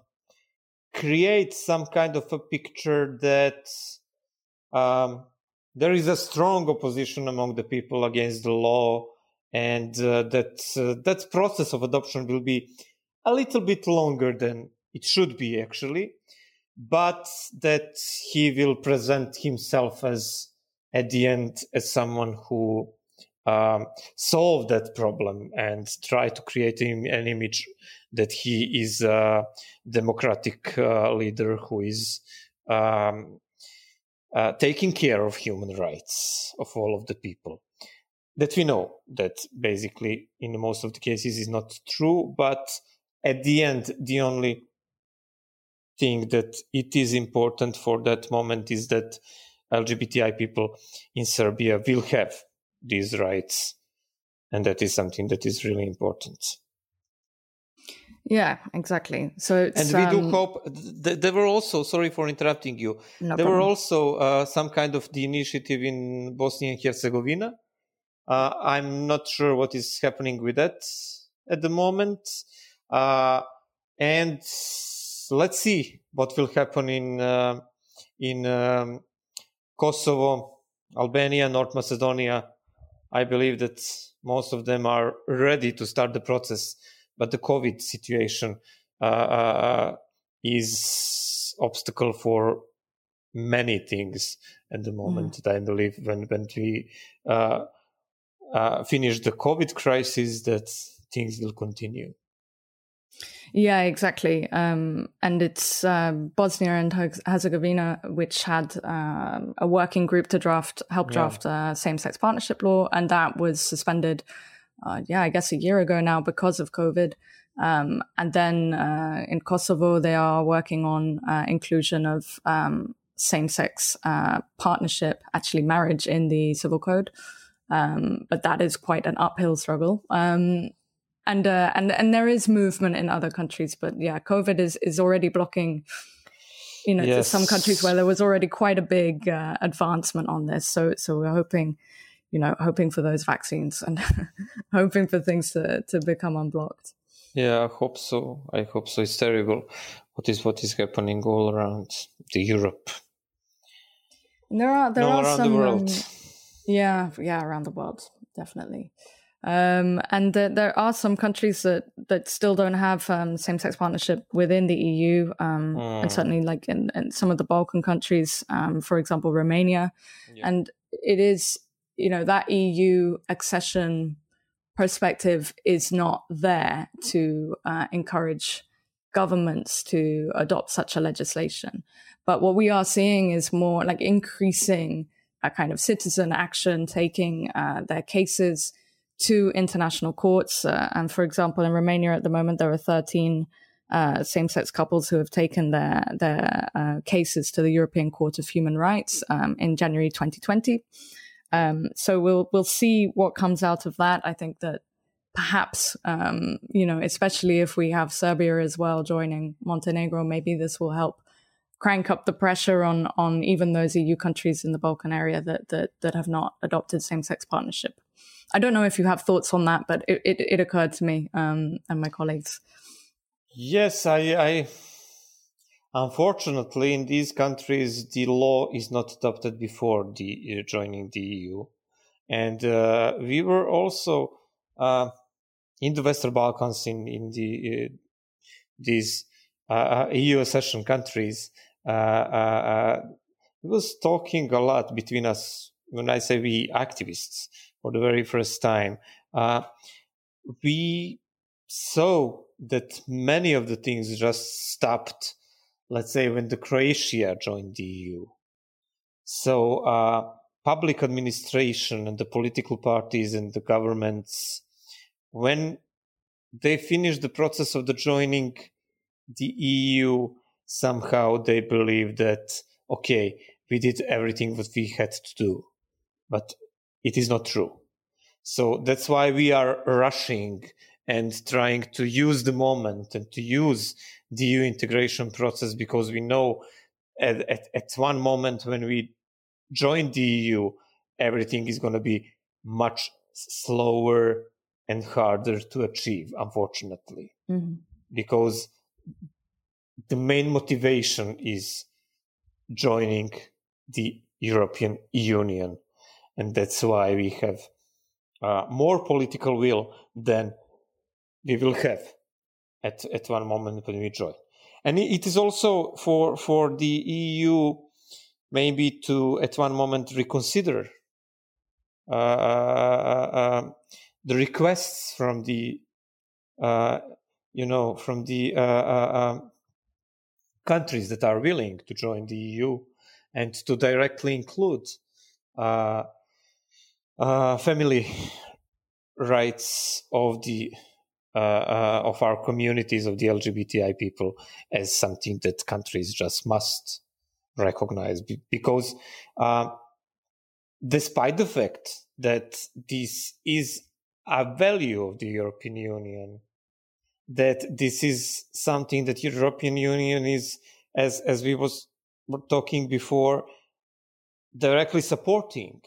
create 0.93 1.53
some 1.53 1.86
kind 1.86 2.15
of 2.15 2.32
a 2.32 2.39
picture 2.39 3.17
that 3.21 3.65
um, 4.73 5.25
there 5.75 5.93
is 5.93 6.08
a 6.08 6.15
strong 6.15 6.69
opposition 6.69 7.27
among 7.27 7.56
the 7.56 7.63
people 7.63 8.06
against 8.06 8.43
the 8.43 8.51
law 8.51 9.08
and 9.53 9.99
uh, 9.99 10.23
that 10.23 10.60
uh, 10.77 11.01
that 11.03 11.32
process 11.32 11.73
of 11.73 11.84
adoption 11.84 12.27
will 12.27 12.41
be 12.41 12.69
a 13.25 13.34
little 13.34 13.62
bit 13.62 13.88
longer 13.88 14.34
than 14.34 14.69
it 14.93 15.03
should 15.03 15.38
be 15.38 15.62
actually 15.62 16.13
but 16.77 17.27
that 17.62 17.95
he 18.31 18.51
will 18.51 18.75
present 18.75 19.36
himself 19.36 20.03
as 20.03 20.49
at 20.93 21.09
the 21.09 21.27
end 21.27 21.57
as 21.73 21.91
someone 21.91 22.38
who 22.47 22.88
um, 23.45 23.86
solved 24.15 24.69
that 24.69 24.95
problem 24.95 25.51
and 25.57 25.88
try 26.03 26.29
to 26.29 26.41
create 26.43 26.81
an 26.81 27.27
image 27.27 27.67
that 28.13 28.31
he 28.31 28.79
is 28.81 29.01
a 29.01 29.43
democratic 29.89 30.77
uh, 30.77 31.13
leader 31.13 31.57
who 31.57 31.81
is 31.81 32.21
um, 32.69 33.39
uh, 34.36 34.53
taking 34.53 34.93
care 34.93 35.25
of 35.25 35.36
human 35.36 35.75
rights 35.75 36.53
of 36.59 36.67
all 36.75 36.95
of 36.95 37.05
the 37.07 37.15
people. 37.15 37.62
That 38.38 38.55
we 38.55 38.63
know 38.63 38.95
that 39.15 39.38
basically 39.59 40.29
in 40.39 40.59
most 40.59 40.83
of 40.83 40.93
the 40.93 40.99
cases 40.99 41.38
is 41.38 41.49
not 41.49 41.71
true 41.88 42.33
but 42.36 42.67
at 43.23 43.43
the 43.43 43.63
end 43.63 43.91
the 43.99 44.21
only 44.21 44.63
thing 46.03 46.27
that 46.29 46.55
it 46.81 46.95
is 46.95 47.13
important 47.13 47.77
for 47.77 48.01
that 48.03 48.29
moment 48.31 48.71
is 48.77 48.87
that 48.87 49.09
lgbti 49.81 50.31
people 50.37 50.67
in 51.15 51.25
serbia 51.25 51.79
will 51.87 52.01
have 52.01 52.33
these 52.81 53.17
rights 53.27 53.75
and 54.51 54.65
that 54.65 54.81
is 54.81 54.93
something 54.93 55.27
that 55.27 55.45
is 55.45 55.63
really 55.65 55.87
important 55.93 56.41
yeah 58.25 58.57
exactly 58.73 59.21
so 59.37 59.71
and 59.75 59.87
we 59.93 60.03
um, 60.03 60.11
do 60.15 60.29
hope 60.29 60.53
th- 61.03 61.19
there 61.23 61.33
were 61.33 61.49
also 61.55 61.83
sorry 61.83 62.09
for 62.09 62.27
interrupting 62.27 62.77
you 62.77 62.93
no 63.21 63.35
there 63.35 63.45
problem. 63.45 63.53
were 63.53 63.61
also 63.61 64.15
uh, 64.15 64.45
some 64.45 64.69
kind 64.69 64.95
of 64.95 65.09
the 65.13 65.23
initiative 65.23 65.81
in 65.81 65.97
bosnia 66.37 66.71
and 66.73 66.81
herzegovina 66.83 67.53
uh, 68.27 68.53
I'm 68.61 69.05
not 69.07 69.27
sure 69.27 69.55
what 69.55 69.75
is 69.75 69.99
happening 70.01 70.41
with 70.41 70.55
that 70.55 70.81
at 71.49 71.61
the 71.61 71.69
moment. 71.69 72.19
Uh, 72.89 73.41
and 73.99 74.39
let's 75.34 75.60
see 75.60 76.02
what 76.13 76.38
will 76.38 76.48
happen 76.48 76.89
in 76.89 77.19
uh, 77.19 77.60
in 78.19 78.46
um, 78.46 79.00
Kosovo, 79.78 80.60
Albania, 80.98 81.50
North 81.50 81.76
Macedonia. 81.76 82.48
I 83.12 83.24
believe 83.24 83.60
that 83.60 83.82
most 84.24 84.54
of 84.54 84.65
them 84.65 84.86
are 84.86 85.13
ready 85.28 85.72
to 85.74 85.86
start 85.86 86.13
the 86.13 86.19
process, 86.19 86.76
but 87.17 87.32
the 87.32 87.38
COVID 87.38 87.82
situation 87.82 88.58
uh, 89.02 89.06
uh, 89.06 89.96
is 90.43 91.56
obstacle 91.60 92.13
for 92.13 92.62
many 93.34 93.80
things 93.80 94.38
at 94.72 94.84
the 94.84 94.91
moment. 94.91 95.41
Mm. 95.43 95.56
I 95.56 95.60
believe 95.60 96.00
when 96.04 96.24
when 96.24 96.48
we 96.56 96.89
uh, 97.28 97.65
uh, 98.54 98.84
finish 98.84 99.19
the 99.19 99.32
COVID 99.32 99.74
crisis, 99.74 100.43
that 100.43 100.69
things 101.12 101.39
will 101.41 101.54
continue. 101.54 102.13
Yeah, 103.56 103.82
exactly. 103.82 104.52
Um, 104.52 105.10
and 105.21 105.41
it's 105.41 105.84
uh, 105.84 106.12
Bosnia 106.12 106.71
and 106.71 106.91
Herzegovina, 107.28 107.99
which 108.06 108.43
had 108.43 108.76
um, 108.84 109.54
a 109.60 109.67
working 109.67 110.08
group 110.08 110.28
to 110.28 110.39
draft, 110.39 110.82
help 110.89 111.12
draft 111.12 111.45
yeah. 111.45 111.69
uh, 111.69 111.76
same-sex 111.76 112.17
partnership 112.17 112.63
law, 112.63 112.89
and 112.91 113.10
that 113.10 113.38
was 113.38 113.62
suspended. 113.62 114.23
Uh, 114.82 115.02
yeah, 115.06 115.21
I 115.21 115.30
guess 115.30 115.52
a 115.52 115.56
year 115.56 115.80
ago 115.80 116.02
now 116.02 116.19
because 116.19 116.60
of 116.60 116.71
COVID. 116.71 117.13
Um, 117.62 118.02
and 118.17 118.34
then 118.34 118.73
uh, 118.73 119.26
in 119.28 119.39
Kosovo, 119.39 119.99
they 119.99 120.15
are 120.15 120.43
working 120.43 120.84
on 120.84 121.19
uh, 121.30 121.45
inclusion 121.47 122.08
of 122.08 122.39
um, 122.45 122.95
same-sex 123.17 123.95
uh, 124.04 124.41
partnership, 124.58 125.21
actually 125.36 125.62
marriage, 125.62 126.08
in 126.08 126.30
the 126.30 126.56
civil 126.56 126.80
code. 126.80 127.12
Um, 127.69 128.26
but 128.32 128.41
that 128.41 128.62
is 128.62 128.78
quite 128.78 129.06
an 129.06 129.15
uphill 129.17 129.56
struggle. 129.56 130.04
And 131.25 131.47
uh, 131.47 131.71
and 131.75 131.91
and 131.91 132.13
there 132.13 132.27
is 132.27 132.49
movement 132.49 132.95
in 132.95 133.09
other 133.09 133.31
countries, 133.31 133.75
but 133.75 133.93
yeah, 133.99 134.19
COVID 134.19 134.59
is 134.59 134.77
is 134.81 134.99
already 134.99 135.29
blocking. 135.29 135.86
You 136.86 136.95
know, 136.95 137.03
yes. 137.03 137.29
some 137.29 137.45
countries 137.45 137.81
where 137.81 137.95
there 137.95 138.05
was 138.05 138.19
already 138.19 138.47
quite 138.47 138.77
a 138.77 138.81
big 138.81 139.29
uh, 139.29 139.55
advancement 139.62 140.27
on 140.27 140.47
this. 140.47 140.67
So 140.67 140.95
so 140.97 141.17
we're 141.17 141.33
hoping, 141.33 141.77
you 142.31 142.39
know, 142.39 142.55
hoping 142.59 142.91
for 142.91 143.01
those 143.01 143.23
vaccines 143.23 143.81
and 143.81 144.03
hoping 144.73 145.07
for 145.07 145.21
things 145.21 145.51
to 145.51 145.81
to 145.88 146.01
become 146.05 146.36
unblocked. 146.36 146.93
Yeah, 147.33 147.63
I 147.63 147.67
hope 147.67 147.97
so. 147.97 148.41
I 148.53 148.63
hope 148.63 148.89
so. 148.89 149.01
It's 149.01 149.15
terrible. 149.15 149.63
What 150.15 150.27
is 150.27 150.43
what 150.43 150.63
is 150.63 150.73
happening 150.73 151.23
all 151.23 151.49
around 151.49 151.89
the 152.33 152.43
Europe? 152.43 152.89
There 154.51 154.69
are 154.69 154.93
there 154.93 155.03
no, 155.03 155.09
are 155.09 155.38
some. 155.38 155.55
Um, 155.62 155.88
yeah, 156.67 157.09
yeah, 157.17 157.43
around 157.43 157.63
the 157.63 157.71
world, 157.71 158.01
definitely. 158.36 158.91
Um, 159.45 159.99
and 160.10 160.34
th- 160.34 160.53
there 160.53 160.77
are 160.79 160.93
some 160.93 161.17
countries 161.17 161.63
that, 161.63 161.86
that 162.08 162.29
still 162.29 162.56
don't 162.56 162.75
have 162.75 163.10
um, 163.10 163.36
same 163.36 163.60
sex 163.60 163.75
partnership 163.75 164.25
within 164.32 164.67
the 164.67 164.75
EU, 164.75 165.34
um, 165.39 165.75
mm. 165.75 166.01
and 166.01 166.12
certainly 166.12 166.41
like 166.41 166.69
in, 166.69 166.89
in, 166.95 167.12
some 167.12 167.29
of 167.29 167.38
the 167.38 167.43
Balkan 167.43 167.82
countries, 167.82 168.43
um, 168.49 168.79
for 168.79 168.97
example, 168.97 169.34
Romania. 169.34 169.91
Yeah. 170.34 170.47
And 170.47 170.69
it 170.91 171.19
is, 171.19 171.58
you 171.97 172.10
know, 172.10 172.23
that 172.23 172.49
EU 172.49 173.17
accession 173.27 174.15
perspective 174.77 175.53
is 175.65 175.91
not 175.91 176.23
there 176.29 176.89
to 177.08 177.56
uh, 177.65 177.88
encourage 177.91 178.63
governments 179.13 179.84
to 179.84 180.32
adopt 180.36 180.71
such 180.71 180.95
a 180.95 181.01
legislation. 181.01 181.84
But 182.25 182.41
what 182.41 182.56
we 182.56 182.69
are 182.69 182.86
seeing 182.86 183.32
is 183.32 183.51
more 183.51 183.84
like 183.84 184.01
increasing 184.01 185.08
a 185.43 185.49
kind 185.49 185.73
of 185.73 185.79
citizen 185.82 186.32
action, 186.32 186.86
taking 186.86 187.51
uh, 187.51 187.82
their 187.88 188.01
cases 188.01 188.71
to 189.23 189.51
international 189.55 190.13
courts. 190.13 190.65
Uh, 190.65 190.89
and 190.93 191.12
for 191.12 191.23
example, 191.23 191.63
in 191.63 191.71
Romania 191.71 192.13
at 192.13 192.23
the 192.23 192.29
moment, 192.29 192.59
there 192.59 192.71
are 192.71 192.77
13 192.77 193.47
uh, 193.91 194.23
same-sex 194.23 194.71
couples 194.71 195.09
who 195.09 195.17
have 195.17 195.29
taken 195.29 195.71
their 195.71 196.03
their 196.17 196.69
uh, 196.73 196.95
cases 197.05 197.51
to 197.51 197.62
the 197.62 197.71
European 197.71 198.09
Court 198.09 198.39
of 198.39 198.47
Human 198.49 198.77
Rights 198.77 199.23
um, 199.29 199.55
in 199.59 199.75
January 199.75 200.09
2020. 200.09 200.83
Um, 201.51 201.89
so 201.95 202.19
we'll 202.19 202.49
we'll 202.51 202.63
see 202.63 203.12
what 203.13 203.36
comes 203.36 203.62
out 203.62 203.86
of 203.86 203.95
that. 203.97 204.21
I 204.23 204.33
think 204.33 204.62
that 204.62 204.81
perhaps 205.36 205.95
um, 206.05 206.57
you 206.69 206.86
know, 206.86 206.99
especially 206.99 207.59
if 207.59 207.77
we 207.77 207.91
have 207.91 208.12
Serbia 208.12 208.59
as 208.59 208.77
well 208.77 209.03
joining 209.03 209.55
Montenegro, 209.63 210.23
maybe 210.23 210.55
this 210.55 210.79
will 210.79 210.91
help 210.91 211.21
crank 211.77 212.09
up 212.09 212.25
the 212.25 212.33
pressure 212.33 212.83
on 212.83 213.07
on 213.17 213.43
even 213.43 213.73
those 213.73 213.95
EU 213.95 214.15
countries 214.15 214.63
in 214.63 214.71
the 214.71 214.79
Balkan 214.79 215.13
area 215.13 215.39
that 215.41 215.69
that 215.69 215.91
that 216.01 216.15
have 216.15 216.27
not 216.27 216.55
adopted 216.63 217.03
same 217.03 217.21
sex 217.21 217.45
partnership. 217.45 217.99
I 218.54 218.60
don't 218.60 218.73
know 218.73 218.84
if 218.84 218.99
you 218.99 219.06
have 219.06 219.21
thoughts 219.21 219.54
on 219.54 219.65
that, 219.65 219.86
but 219.88 220.04
it 220.08 220.21
it, 220.23 220.38
it 220.39 220.60
occurred 220.60 220.93
to 220.93 221.04
me 221.04 221.30
um, 221.34 221.78
and 221.89 221.99
my 222.02 222.10
colleagues. 222.10 222.60
Yes, 223.56 224.06
I, 224.06 224.19
I 224.36 224.67
unfortunately 225.93 226.93
in 226.93 227.06
these 227.06 227.32
countries 227.32 228.10
the 228.10 228.26
law 228.26 228.69
is 228.73 228.91
not 228.91 229.12
adopted 229.12 229.60
before 229.60 230.12
the 230.15 230.60
uh, 230.60 230.63
joining 230.67 231.10
the 231.12 231.19
EU, 231.19 231.65
and 232.30 232.63
uh, 232.63 233.13
we 233.19 233.41
were 233.41 233.67
also 233.69 234.39
uh, 234.78 235.10
in 235.82 235.93
the 235.93 236.04
Western 236.04 236.32
Balkans 236.32 236.86
in 236.88 237.08
in 237.08 237.32
the 237.32 237.86
uh, 237.86 237.95
these 238.80 239.26
uh, 239.69 240.08
EU 240.12 240.39
accession 240.39 240.84
countries 240.84 241.52
uh, 241.88 241.89
uh, 241.89 242.63
uh, 242.73 243.02
was 243.62 243.97
talking 244.02 244.54
a 244.54 244.60
lot 244.60 244.95
between 244.95 245.26
us. 245.26 245.71
When 245.88 246.10
I 246.10 246.19
say 246.19 246.39
we 246.39 246.71
activists 246.73 247.49
for 247.84 247.91
the 247.91 248.00
very 248.00 248.24
first 248.24 248.62
time, 248.62 248.98
we 250.63 251.19
saw 251.67 252.39
that 252.60 253.02
many 253.08 253.54
of 253.54 253.67
the 253.67 253.76
things 253.76 254.17
just 254.17 254.72
stopped. 254.72 255.36
Let's 255.89 256.13
say 256.13 256.30
when 256.30 256.48
the 256.48 256.58
Croatia 256.58 257.36
joined 257.39 257.76
the 257.76 257.84
EU. 257.84 258.26
So 259.26 259.80
uh, 259.80 260.32
public 260.63 261.04
administration 261.04 262.08
and 262.08 262.17
the 262.17 262.26
political 262.26 262.78
parties 262.78 263.34
and 263.34 263.54
the 263.54 263.60
governments, 263.60 264.62
when 265.32 265.78
they 266.54 266.78
finished 266.78 267.22
the 267.22 267.30
process 267.30 267.76
of 267.76 267.86
the 267.86 267.93
joining 267.93 268.56
the 269.28 269.54
EU, 269.58 270.30
somehow 270.65 271.38
they 271.38 271.60
believe 271.60 272.17
that 272.17 272.50
okay, 272.89 273.36
we 273.69 273.80
did 273.80 274.02
everything 274.02 274.56
what 274.56 274.67
we 274.76 274.88
had 274.88 275.12
to 275.12 275.36
do, 275.36 275.65
but 276.30 276.54
it 277.03 277.17
is 277.17 277.29
not 277.29 277.45
true. 277.45 277.71
So 278.43 278.83
that's 278.85 279.07
why 279.07 279.31
we 279.31 279.51
are 279.51 279.79
rushing 279.85 280.63
and 281.07 281.33
trying 281.45 281.85
to 281.93 282.05
use 282.05 282.43
the 282.43 282.51
moment 282.51 283.15
and 283.15 283.31
to 283.31 283.41
use 283.41 283.95
the 284.31 284.45
EU 284.45 284.61
integration 284.61 285.31
process 285.31 285.73
because 285.73 286.11
we 286.11 286.21
know 286.21 286.63
at, 287.19 287.49
at, 287.49 287.67
at 287.73 287.91
one 287.95 288.19
moment 288.19 288.65
when 288.65 288.85
we 288.85 289.13
join 289.71 290.11
the 290.11 290.21
EU, 290.21 290.71
everything 291.19 291.67
is 291.67 291.79
going 291.79 291.93
to 291.93 291.99
be 291.99 292.31
much 292.63 293.11
slower 293.33 294.43
and 294.87 295.03
harder 295.03 295.59
to 295.59 295.81
achieve, 295.83 296.33
unfortunately, 296.37 297.33
mm-hmm. 297.49 297.73
because 298.13 298.67
the 300.09 300.15
main 300.15 300.49
motivation 300.49 301.37
is 301.39 301.85
joining 302.73 303.31
the 303.87 304.21
European 304.39 304.97
Union. 305.11 305.77
And 306.38 306.56
that's 306.56 306.82
why 306.84 307.15
we 307.15 307.30
have 307.41 307.60
uh, 308.41 308.65
more 308.69 309.06
political 309.06 309.58
will 309.58 309.93
than 310.15 310.54
we 311.46 311.58
will 311.58 311.74
have 311.74 312.02
at, 312.84 313.06
at 313.06 313.30
one 313.30 313.48
moment 313.48 313.86
when 313.86 314.00
we 314.00 314.10
join. 314.10 314.34
And 314.86 315.00
it 315.00 315.26
is 315.28 315.38
also 315.38 315.93
for, 315.96 316.36
for 316.36 316.76
the 316.76 316.86
EU 316.86 317.76
maybe 318.54 318.91
to 318.91 319.41
at 319.41 319.58
one 319.58 319.74
moment 319.74 320.13
reconsider 320.15 320.88
uh, 322.10 322.13
uh, 322.13 323.30
uh, 323.34 323.72
the 324.24 324.36
requests 324.36 325.13
from 325.17 325.43
the 325.43 325.82
uh, 326.62 327.00
you 327.54 327.65
know 327.65 327.96
from 327.96 328.26
the 328.26 328.56
um, 328.56 329.52
countries 330.65 331.10
that 331.10 331.24
are 331.24 331.39
willing 331.39 331.80
to 331.88 331.93
join 331.93 332.26
the 332.28 332.38
EU 332.38 332.78
and 333.34 333.54
to 333.54 333.76
directly 333.76 334.36
include 334.36 334.86
uh, 337.19 337.58
family 337.58 338.08
rights 339.17 340.04
of 340.12 340.41
the 340.43 340.71
uh, 341.36 341.39
uh 341.39 342.02
of 342.06 342.21
our 342.21 342.43
communities 342.43 343.06
of 343.06 343.17
the 343.17 343.28
LGBTI 343.28 343.97
people 343.97 344.34
as 344.71 344.95
something 344.95 345.39
that 345.43 345.65
countries 345.65 346.13
just 346.13 346.45
must 346.45 347.02
recognize 347.58 348.21
because 348.52 348.95
uh, 349.38 349.67
despite 350.86 351.38
the 351.38 351.45
fact 351.45 351.89
that 352.17 352.56
this 352.89 353.34
is 353.45 353.84
a 354.28 354.56
value 354.56 355.04
of 355.04 355.19
the 355.19 355.28
European 355.28 355.76
Union 355.76 356.39
that 357.30 357.65
this 357.78 358.04
is 358.04 358.45
something 358.54 359.06
that 359.06 359.23
European 359.23 359.78
Union 359.78 360.26
is, 360.26 360.60
as 360.95 361.21
as 361.21 361.43
we 361.43 361.56
was 361.56 361.88
talking 362.49 362.88
before, 362.88 363.45
directly 364.58 365.02
supporting 365.02 365.82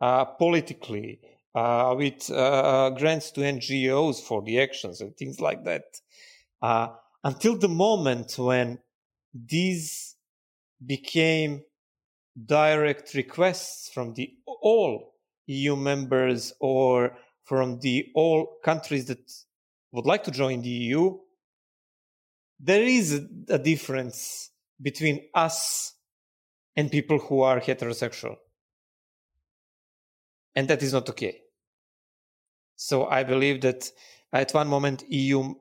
politically 0.00 1.20
uh, 1.54 1.94
with 1.96 2.30
uh, 2.30 2.90
grants 2.90 3.30
to 3.32 3.40
NGOs 3.40 4.20
for 4.20 4.42
the 4.42 4.60
actions 4.60 5.00
and 5.00 5.16
things 5.16 5.40
like 5.40 5.64
that. 5.64 5.84
Uh, 6.62 6.88
until 7.24 7.56
the 7.56 7.68
moment 7.68 8.38
when 8.38 8.78
these 9.34 10.16
became 10.84 11.62
direct 12.46 13.14
requests 13.14 13.90
from 13.92 14.14
the 14.14 14.32
all 14.46 15.14
EU 15.46 15.76
members 15.76 16.52
or 16.60 17.16
from 17.44 17.80
the 17.80 18.06
all 18.14 18.58
countries 18.64 19.06
that 19.06 19.30
would 19.92 20.06
like 20.06 20.22
to 20.24 20.30
join 20.30 20.62
the 20.62 20.68
EU, 20.68 21.18
there 22.60 22.82
is 22.82 23.20
a, 23.48 23.58
difference 23.58 24.50
between 24.80 25.28
us 25.34 25.94
and 26.76 26.90
people 26.90 27.18
who 27.18 27.40
are 27.40 27.60
heterosexual. 27.60 28.36
And 30.60 30.68
that 30.68 30.82
is 30.82 30.92
not 30.92 31.08
okay. 31.08 31.40
So 32.76 33.06
I 33.06 33.24
believe 33.24 33.62
that 33.62 33.90
at 34.30 34.52
one 34.52 34.68
moment 34.68 35.04
EU 35.08 35.54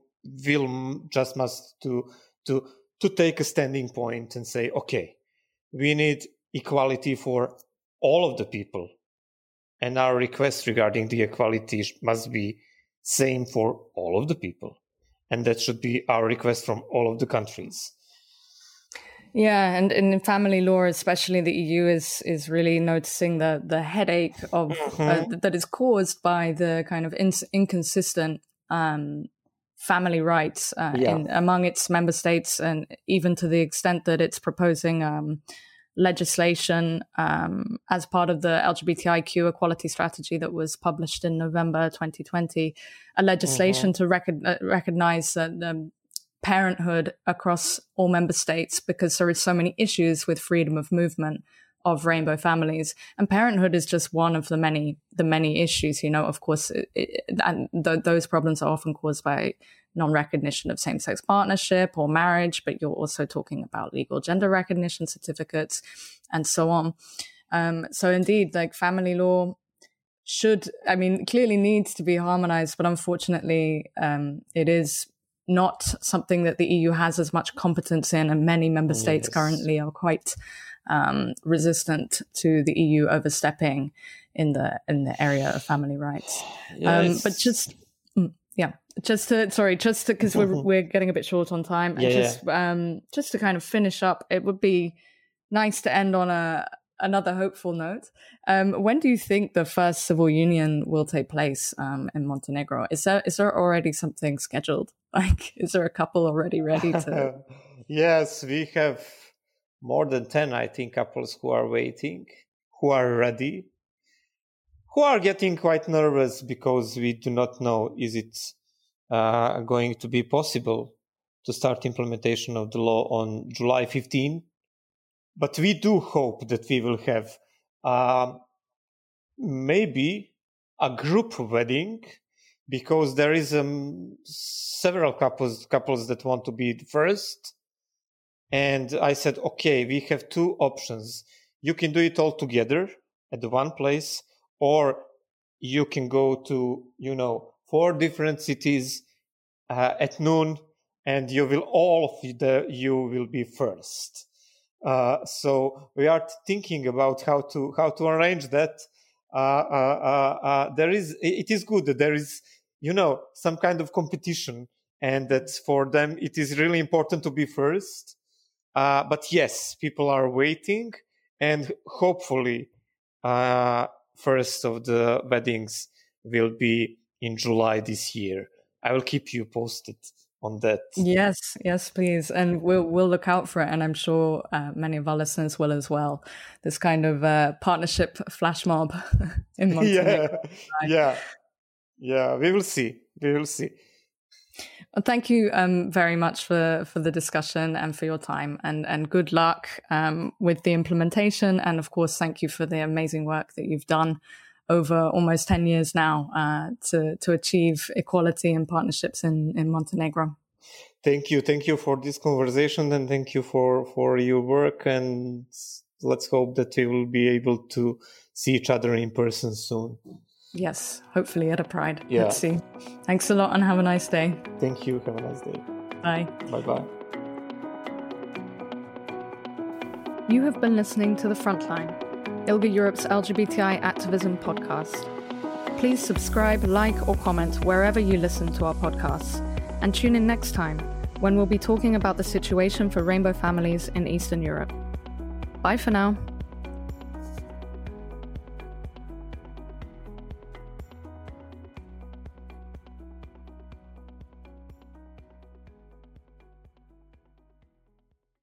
will 0.46 1.00
just 1.08 1.38
must 1.38 1.80
to 1.84 2.12
to 2.46 2.68
to 3.00 3.08
take 3.08 3.40
a 3.40 3.46
standing 3.46 3.88
point 3.88 4.36
and 4.36 4.46
say, 4.46 4.70
okay, 4.72 5.16
we 5.72 5.96
need 5.96 6.28
equality 6.54 7.16
for 7.16 7.56
all 8.02 8.30
of 8.30 8.38
the 8.38 8.44
people. 8.44 8.90
And 9.80 9.98
our 9.98 10.18
request 10.18 10.68
regarding 10.68 11.08
the 11.08 11.22
equality 11.22 11.82
must 12.02 12.30
be 12.30 12.60
same 13.02 13.46
for 13.46 13.86
all 13.96 14.22
of 14.22 14.28
the 14.28 14.36
people. 14.36 14.82
And 15.32 15.46
that 15.46 15.62
should 15.62 15.80
be 15.80 16.04
our 16.10 16.26
request 16.26 16.66
from 16.66 16.84
all 16.92 17.10
of 17.10 17.20
the 17.20 17.26
countries. 17.26 17.94
Yeah, 19.34 19.76
and 19.76 19.92
in 19.92 20.20
family 20.20 20.62
law, 20.62 20.86
especially 20.86 21.42
the 21.42 21.54
EU 21.54 21.86
is 21.86 22.22
is 22.26 22.50
really 22.50 22.80
noticing 22.80 23.38
the 23.38 23.62
the 23.64 23.84
headache 23.84 24.38
of 24.52 24.72
uh, 24.72 24.76
mm-hmm. 24.76 25.34
uh, 25.34 25.38
that 25.42 25.56
is 25.56 25.66
caused 25.66 26.22
by 26.24 26.52
the 26.52 26.84
kind 26.88 27.06
of 27.06 27.14
in, 27.14 27.32
inconsistent 27.54 28.42
um, 28.70 29.26
family 29.78 30.20
rights 30.20 30.74
uh, 30.78 30.94
yeah. 30.96 31.16
in, 31.16 31.28
among 31.30 31.66
its 31.66 31.90
member 31.90 32.12
states, 32.12 32.60
and 32.60 32.88
even 33.08 33.36
to 33.36 33.48
the 33.48 33.60
extent 33.60 34.06
that 34.06 34.20
it's 34.20 34.40
proposing 34.40 35.04
um, 35.04 35.42
legislation 35.96 37.04
um, 37.18 37.78
as 37.90 38.06
part 38.06 38.30
of 38.30 38.42
the 38.42 38.62
LGBTIQ 38.66 39.50
equality 39.50 39.88
strategy 39.88 40.38
that 40.38 40.54
was 40.54 40.76
published 40.76 41.24
in 41.24 41.38
November 41.38 41.90
2020, 41.90 42.74
a 43.18 43.24
legislation 43.24 43.92
mm-hmm. 43.92 44.04
to 44.04 44.08
rec- 44.08 44.30
uh, 44.46 44.56
recognize 44.62 45.36
um, 45.38 45.92
parenthood 46.42 47.14
across 47.28 47.80
all 47.96 48.08
member 48.08 48.34
states 48.34 48.80
because 48.80 49.18
there 49.18 49.30
is 49.30 49.42
so 49.42 49.54
many 49.54 49.76
issues 49.78 50.28
with 50.28 50.40
freedom 50.40 50.78
of 50.78 50.92
movement 50.92 51.44
of 51.86 52.06
rainbow 52.06 52.38
families. 52.38 52.94
And 53.18 53.30
parenthood 53.30 53.76
is 53.76 53.86
just 53.86 54.14
one 54.14 54.36
of 54.36 54.48
the 54.48 54.58
many 54.58 54.98
the 55.14 55.24
many 55.24 55.62
issues 55.62 56.04
you 56.04 56.10
know 56.10 56.26
of 56.26 56.40
course 56.40 56.72
it, 56.72 57.24
and 57.44 57.70
th- 57.84 58.04
those 58.04 58.28
problems 58.28 58.62
are 58.62 58.70
often 58.70 58.94
caused 58.94 59.24
by 59.24 59.54
non-recognition 59.96 60.70
of 60.72 60.80
same-sex 60.80 61.20
partnership 61.22 61.98
or 61.98 62.08
marriage 62.08 62.64
but 62.64 62.82
you're 62.82 62.92
also 62.92 63.26
talking 63.26 63.64
about 63.64 63.94
legal 63.94 64.22
gender 64.22 64.50
recognition 64.50 65.08
certificates 65.08 65.82
and 66.32 66.46
so 66.46 66.70
on. 66.70 66.94
Um, 67.52 67.88
so 67.92 68.12
indeed 68.12 68.54
like 68.54 68.74
family 68.74 69.16
law 69.16 69.58
should 70.24 70.70
i 70.88 70.96
mean 70.96 71.26
clearly 71.26 71.58
needs 71.58 71.94
to 71.96 72.04
be 72.04 72.16
harmonized 72.18 72.78
but 72.78 72.86
unfortunately 72.86 73.86
um, 74.00 74.42
it 74.54 74.70
is 74.70 75.08
not 75.50 75.84
something 76.02 76.44
that 76.44 76.58
the 76.58 76.66
eu 76.66 76.92
has 76.92 77.20
as 77.20 77.34
much 77.34 77.56
competence 77.56 78.14
in 78.14 78.30
and 78.30 78.46
many 78.46 78.70
member 78.70 78.94
states 78.94 79.28
yes. 79.28 79.34
currently 79.34 79.80
are 79.80 79.92
quite 79.92 80.36
um, 80.90 81.34
resistant 81.44 82.22
to 82.34 82.64
the 82.64 82.74
eu 82.80 83.08
overstepping 83.08 83.92
in 84.36 84.54
the 84.54 84.80
in 84.88 85.04
the 85.04 85.22
area 85.22 85.50
of 85.50 85.64
family 85.64 85.98
rights 85.98 86.44
um, 86.86 87.18
but 87.24 87.36
just 87.38 87.76
mm, 88.18 88.32
yeah 88.56 88.74
just 89.02 89.30
to 89.30 89.50
sorry 89.52 89.76
just 89.76 90.08
because 90.08 90.36
we're 90.36 90.62
we're 90.62 90.84
getting 90.84 91.10
a 91.10 91.14
bit 91.14 91.26
short 91.26 91.52
on 91.52 91.64
time 91.64 91.94
and 91.94 92.04
yeah, 92.04 92.10
just 92.12 92.42
yeah. 92.46 92.72
um 92.72 93.02
just 93.14 93.32
to 93.32 93.40
kind 93.40 93.58
of 93.58 93.64
finish 93.64 94.04
up 94.04 94.26
it 94.30 94.44
would 94.44 94.62
be 94.62 94.94
nice 95.52 95.82
to 95.82 95.94
end 95.94 96.16
on 96.16 96.30
a 96.30 96.66
another 97.00 97.36
hopeful 97.36 97.74
note. 97.74 98.12
Um 98.48 98.72
when 98.84 99.00
do 99.00 99.10
you 99.10 99.18
think 99.18 99.54
the 99.54 99.66
first 99.66 100.06
civil 100.06 100.30
union 100.30 100.84
will 100.86 101.06
take 101.06 101.30
place 101.30 101.74
um 101.78 102.10
in 102.16 102.26
montenegro? 102.28 102.88
Is 102.92 103.04
there 103.04 103.22
is 103.26 103.38
there 103.38 103.56
already 103.58 103.94
something 103.94 104.40
scheduled? 104.40 104.92
Like 105.14 105.54
is 105.58 105.72
there 105.72 105.86
a 105.86 105.90
couple 105.90 106.28
already 106.28 106.62
ready 106.62 106.92
to 106.92 107.34
yes 107.88 108.44
we 108.44 108.66
have 108.76 109.04
more 109.82 110.06
than 110.06 110.26
10 110.28 110.54
i 110.54 110.68
think 110.68 110.94
couples 110.94 111.36
who 111.42 111.50
are 111.50 111.68
waiting 111.68 112.28
who 112.80 112.92
are 112.92 113.16
ready 113.16 113.66
who 114.94 115.02
are 115.02 115.20
getting 115.20 115.58
quite 115.58 115.88
nervous 115.88 116.44
because 116.44 116.96
we 116.96 117.14
do 117.14 117.32
not 117.32 117.60
know 117.60 117.96
is 117.98 118.14
it 118.14 118.38
uh, 119.10 119.62
going 119.62 119.96
to 119.96 120.08
be 120.08 120.24
possible 120.24 120.94
to 121.46 121.54
start 121.54 121.86
implementation 121.86 122.58
of 122.58 122.72
the 122.72 122.80
law 122.80 123.08
on 123.10 123.50
July 123.52 123.86
15. 123.86 124.44
But 125.36 125.58
we 125.58 125.74
do 125.74 126.00
hope 126.00 126.48
that 126.50 126.70
we 126.70 126.82
will 126.82 126.98
have 126.98 127.38
uh, 127.84 128.34
maybe 129.38 130.34
a 130.82 130.96
group 130.96 131.40
wedding 131.40 132.04
because 132.68 133.16
there 133.16 133.34
is 133.34 133.54
um, 133.54 134.18
several 134.24 135.14
couples 135.14 135.66
couples 135.66 136.08
that 136.08 136.26
want 136.26 136.46
to 136.46 136.52
be 136.52 136.78
first. 136.90 137.54
And 138.52 138.94
i 138.96 139.14
said 139.14 139.38
okay 139.40 139.86
we 139.86 140.00
have 140.02 140.30
two 140.30 140.56
options. 140.60 141.24
You 141.62 141.74
can 141.74 141.92
do 141.92 142.00
it 142.00 142.20
all 142.20 142.32
together 142.32 142.90
at 143.32 143.44
one 143.44 143.72
place 143.72 144.24
or 144.60 145.04
you 145.60 145.86
can 145.86 146.08
go 146.08 146.36
to 146.36 146.84
you 146.98 147.16
know 147.16 147.54
four 147.70 147.94
different 147.94 148.42
cities 148.42 149.04
uh, 149.70 149.94
at 150.00 150.20
noon 150.20 150.58
and 151.06 151.30
you 151.30 151.46
will 151.46 151.66
all 151.72 152.20
the 152.22 152.66
you 152.70 152.96
will 152.96 153.28
be 153.28 153.44
first 153.44 154.29
uh, 154.86 155.26
so 155.26 155.92
we 155.96 156.08
are 156.08 156.26
thinking 156.48 156.88
about 156.88 157.22
how 157.22 157.42
to 157.42 157.74
how 157.78 157.90
to 157.90 158.08
arrange 158.08 158.48
that 158.50 158.80
uh, 159.34 159.38
uh, 159.38 160.40
uh, 160.44 160.76
there 160.76 160.90
is 160.90 161.16
it 161.22 161.52
is 161.52 161.64
good 161.64 161.86
that 161.86 161.98
there 161.98 162.14
is 162.14 162.42
you 162.82 162.94
know 162.94 163.22
some 163.34 163.58
kind 163.58 163.82
of 163.82 163.92
competition 163.92 164.68
and 165.02 165.30
that 165.30 165.50
for 165.66 165.90
them 165.90 166.18
it 166.20 166.38
is 166.38 166.60
really 166.60 166.80
important 166.80 167.24
to 167.24 167.32
be 167.32 167.46
first. 167.46 168.16
Uh, 168.76 169.04
but 169.04 169.32
yes, 169.32 169.76
people 169.76 170.10
are 170.10 170.30
waiting, 170.30 170.92
and 171.40 171.72
hopefully, 171.88 172.70
uh, 173.24 173.88
first 174.16 174.64
of 174.64 174.86
the 174.86 175.22
weddings 175.30 175.88
will 176.24 176.52
be 176.58 176.98
in 177.22 177.36
July 177.36 177.80
this 177.80 178.16
year. 178.16 178.48
I 178.84 178.94
will 178.94 179.02
keep 179.02 179.34
you 179.34 179.46
posted 179.46 179.98
on 180.42 180.60
that. 180.60 180.82
Yes, 180.96 181.58
yes, 181.64 181.90
please, 181.90 182.32
and 182.32 182.62
we'll 182.62 182.84
we'll 182.84 183.10
look 183.10 183.28
out 183.28 183.50
for 183.50 183.62
it, 183.62 183.70
and 183.70 183.84
I'm 183.84 183.94
sure 183.94 184.44
uh, 184.52 184.72
many 184.76 184.98
of 184.98 185.08
our 185.08 185.18
listeners 185.18 185.60
will 185.60 185.72
as 185.72 185.90
well. 185.90 186.24
This 186.64 186.78
kind 186.78 187.06
of 187.06 187.24
uh, 187.24 187.54
partnership 187.62 188.18
flash 188.30 188.66
mob 188.66 188.94
in 189.58 189.76
Montenegro. 189.76 190.40
Yeah, 190.84 190.88
yeah, 190.88 191.18
yeah. 192.00 192.36
We 192.36 192.52
will 192.52 192.64
see. 192.64 193.02
We 193.22 193.34
will 193.34 193.46
see. 193.46 193.72
Well, 194.96 195.04
thank 195.06 195.30
you 195.30 195.50
um, 195.54 195.92
very 195.92 196.16
much 196.16 196.46
for 196.46 196.86
for 196.86 197.00
the 197.00 197.12
discussion 197.12 197.76
and 197.76 197.96
for 197.96 198.06
your 198.06 198.18
time, 198.18 198.60
and 198.64 198.86
and 198.88 199.10
good 199.10 199.34
luck 199.34 199.68
um, 199.90 200.34
with 200.40 200.64
the 200.64 200.74
implementation, 200.74 201.60
and 201.60 201.80
of 201.80 201.92
course, 201.92 202.18
thank 202.18 202.42
you 202.42 202.50
for 202.50 202.66
the 202.66 202.80
amazing 202.80 203.26
work 203.26 203.54
that 203.56 203.66
you've 203.66 203.88
done 203.88 204.20
over 204.70 205.08
almost 205.08 205.48
10 205.48 205.66
years 205.66 205.96
now 205.96 206.30
uh, 206.36 206.70
to, 206.90 207.16
to 207.18 207.32
achieve 207.32 207.90
equality 207.96 208.54
and 208.54 208.68
partnerships 208.68 209.24
in, 209.24 209.54
in 209.58 209.70
Montenegro. 209.70 210.38
Thank 211.04 211.32
you. 211.32 211.42
Thank 211.42 211.66
you 211.66 211.78
for 211.78 211.98
this 211.98 212.18
conversation 212.18 212.92
and 212.92 213.08
thank 213.08 213.34
you 213.34 213.42
for, 213.42 213.86
for 213.94 214.18
your 214.18 214.42
work. 214.42 214.86
And 214.86 215.46
let's 216.02 216.28
hope 216.28 216.56
that 216.56 216.76
we 216.76 216.86
will 216.86 217.06
be 217.06 217.28
able 217.30 217.58
to 217.70 218.00
see 218.34 218.54
each 218.54 218.70
other 218.70 218.94
in 218.96 219.12
person 219.12 219.56
soon. 219.56 219.98
Yes, 220.54 221.02
hopefully 221.14 221.52
at 221.52 221.60
a 221.60 221.64
Pride. 221.64 222.04
Yeah. 222.10 222.24
Let's 222.24 222.38
see. 222.38 222.60
Thanks 223.06 223.30
a 223.30 223.36
lot 223.36 223.54
and 223.54 223.64
have 223.64 223.80
a 223.80 223.84
nice 223.84 224.08
day. 224.08 224.36
Thank 224.60 224.88
you. 224.88 225.00
Have 225.06 225.16
a 225.16 225.22
nice 225.22 225.42
day. 225.42 225.62
Bye. 226.04 226.28
Bye 226.52 226.62
bye. 226.62 226.84
You 230.28 230.44
have 230.44 230.60
been 230.62 230.76
listening 230.76 231.16
to 231.18 231.28
The 231.28 231.34
Frontline 231.34 232.09
ILGA 232.50 232.74
Europe's 232.74 233.06
LGBTI 233.06 233.80
activism 233.82 234.36
podcast. 234.36 235.08
Please 235.78 236.04
subscribe, 236.04 236.64
like, 236.64 237.08
or 237.08 237.16
comment 237.18 237.64
wherever 237.64 238.00
you 238.00 238.18
listen 238.18 238.52
to 238.54 238.66
our 238.66 238.74
podcasts, 238.74 239.40
and 239.84 239.94
tune 239.94 240.16
in 240.16 240.26
next 240.26 240.54
time 240.54 240.80
when 241.20 241.36
we'll 241.36 241.46
be 241.46 241.60
talking 241.60 241.96
about 241.96 242.18
the 242.18 242.24
situation 242.24 242.90
for 242.90 243.04
rainbow 243.04 243.34
families 243.34 243.90
in 243.90 244.08
Eastern 244.08 244.42
Europe. 244.42 244.74
Bye 245.62 245.78
for 245.78 245.92
now. 245.92 246.18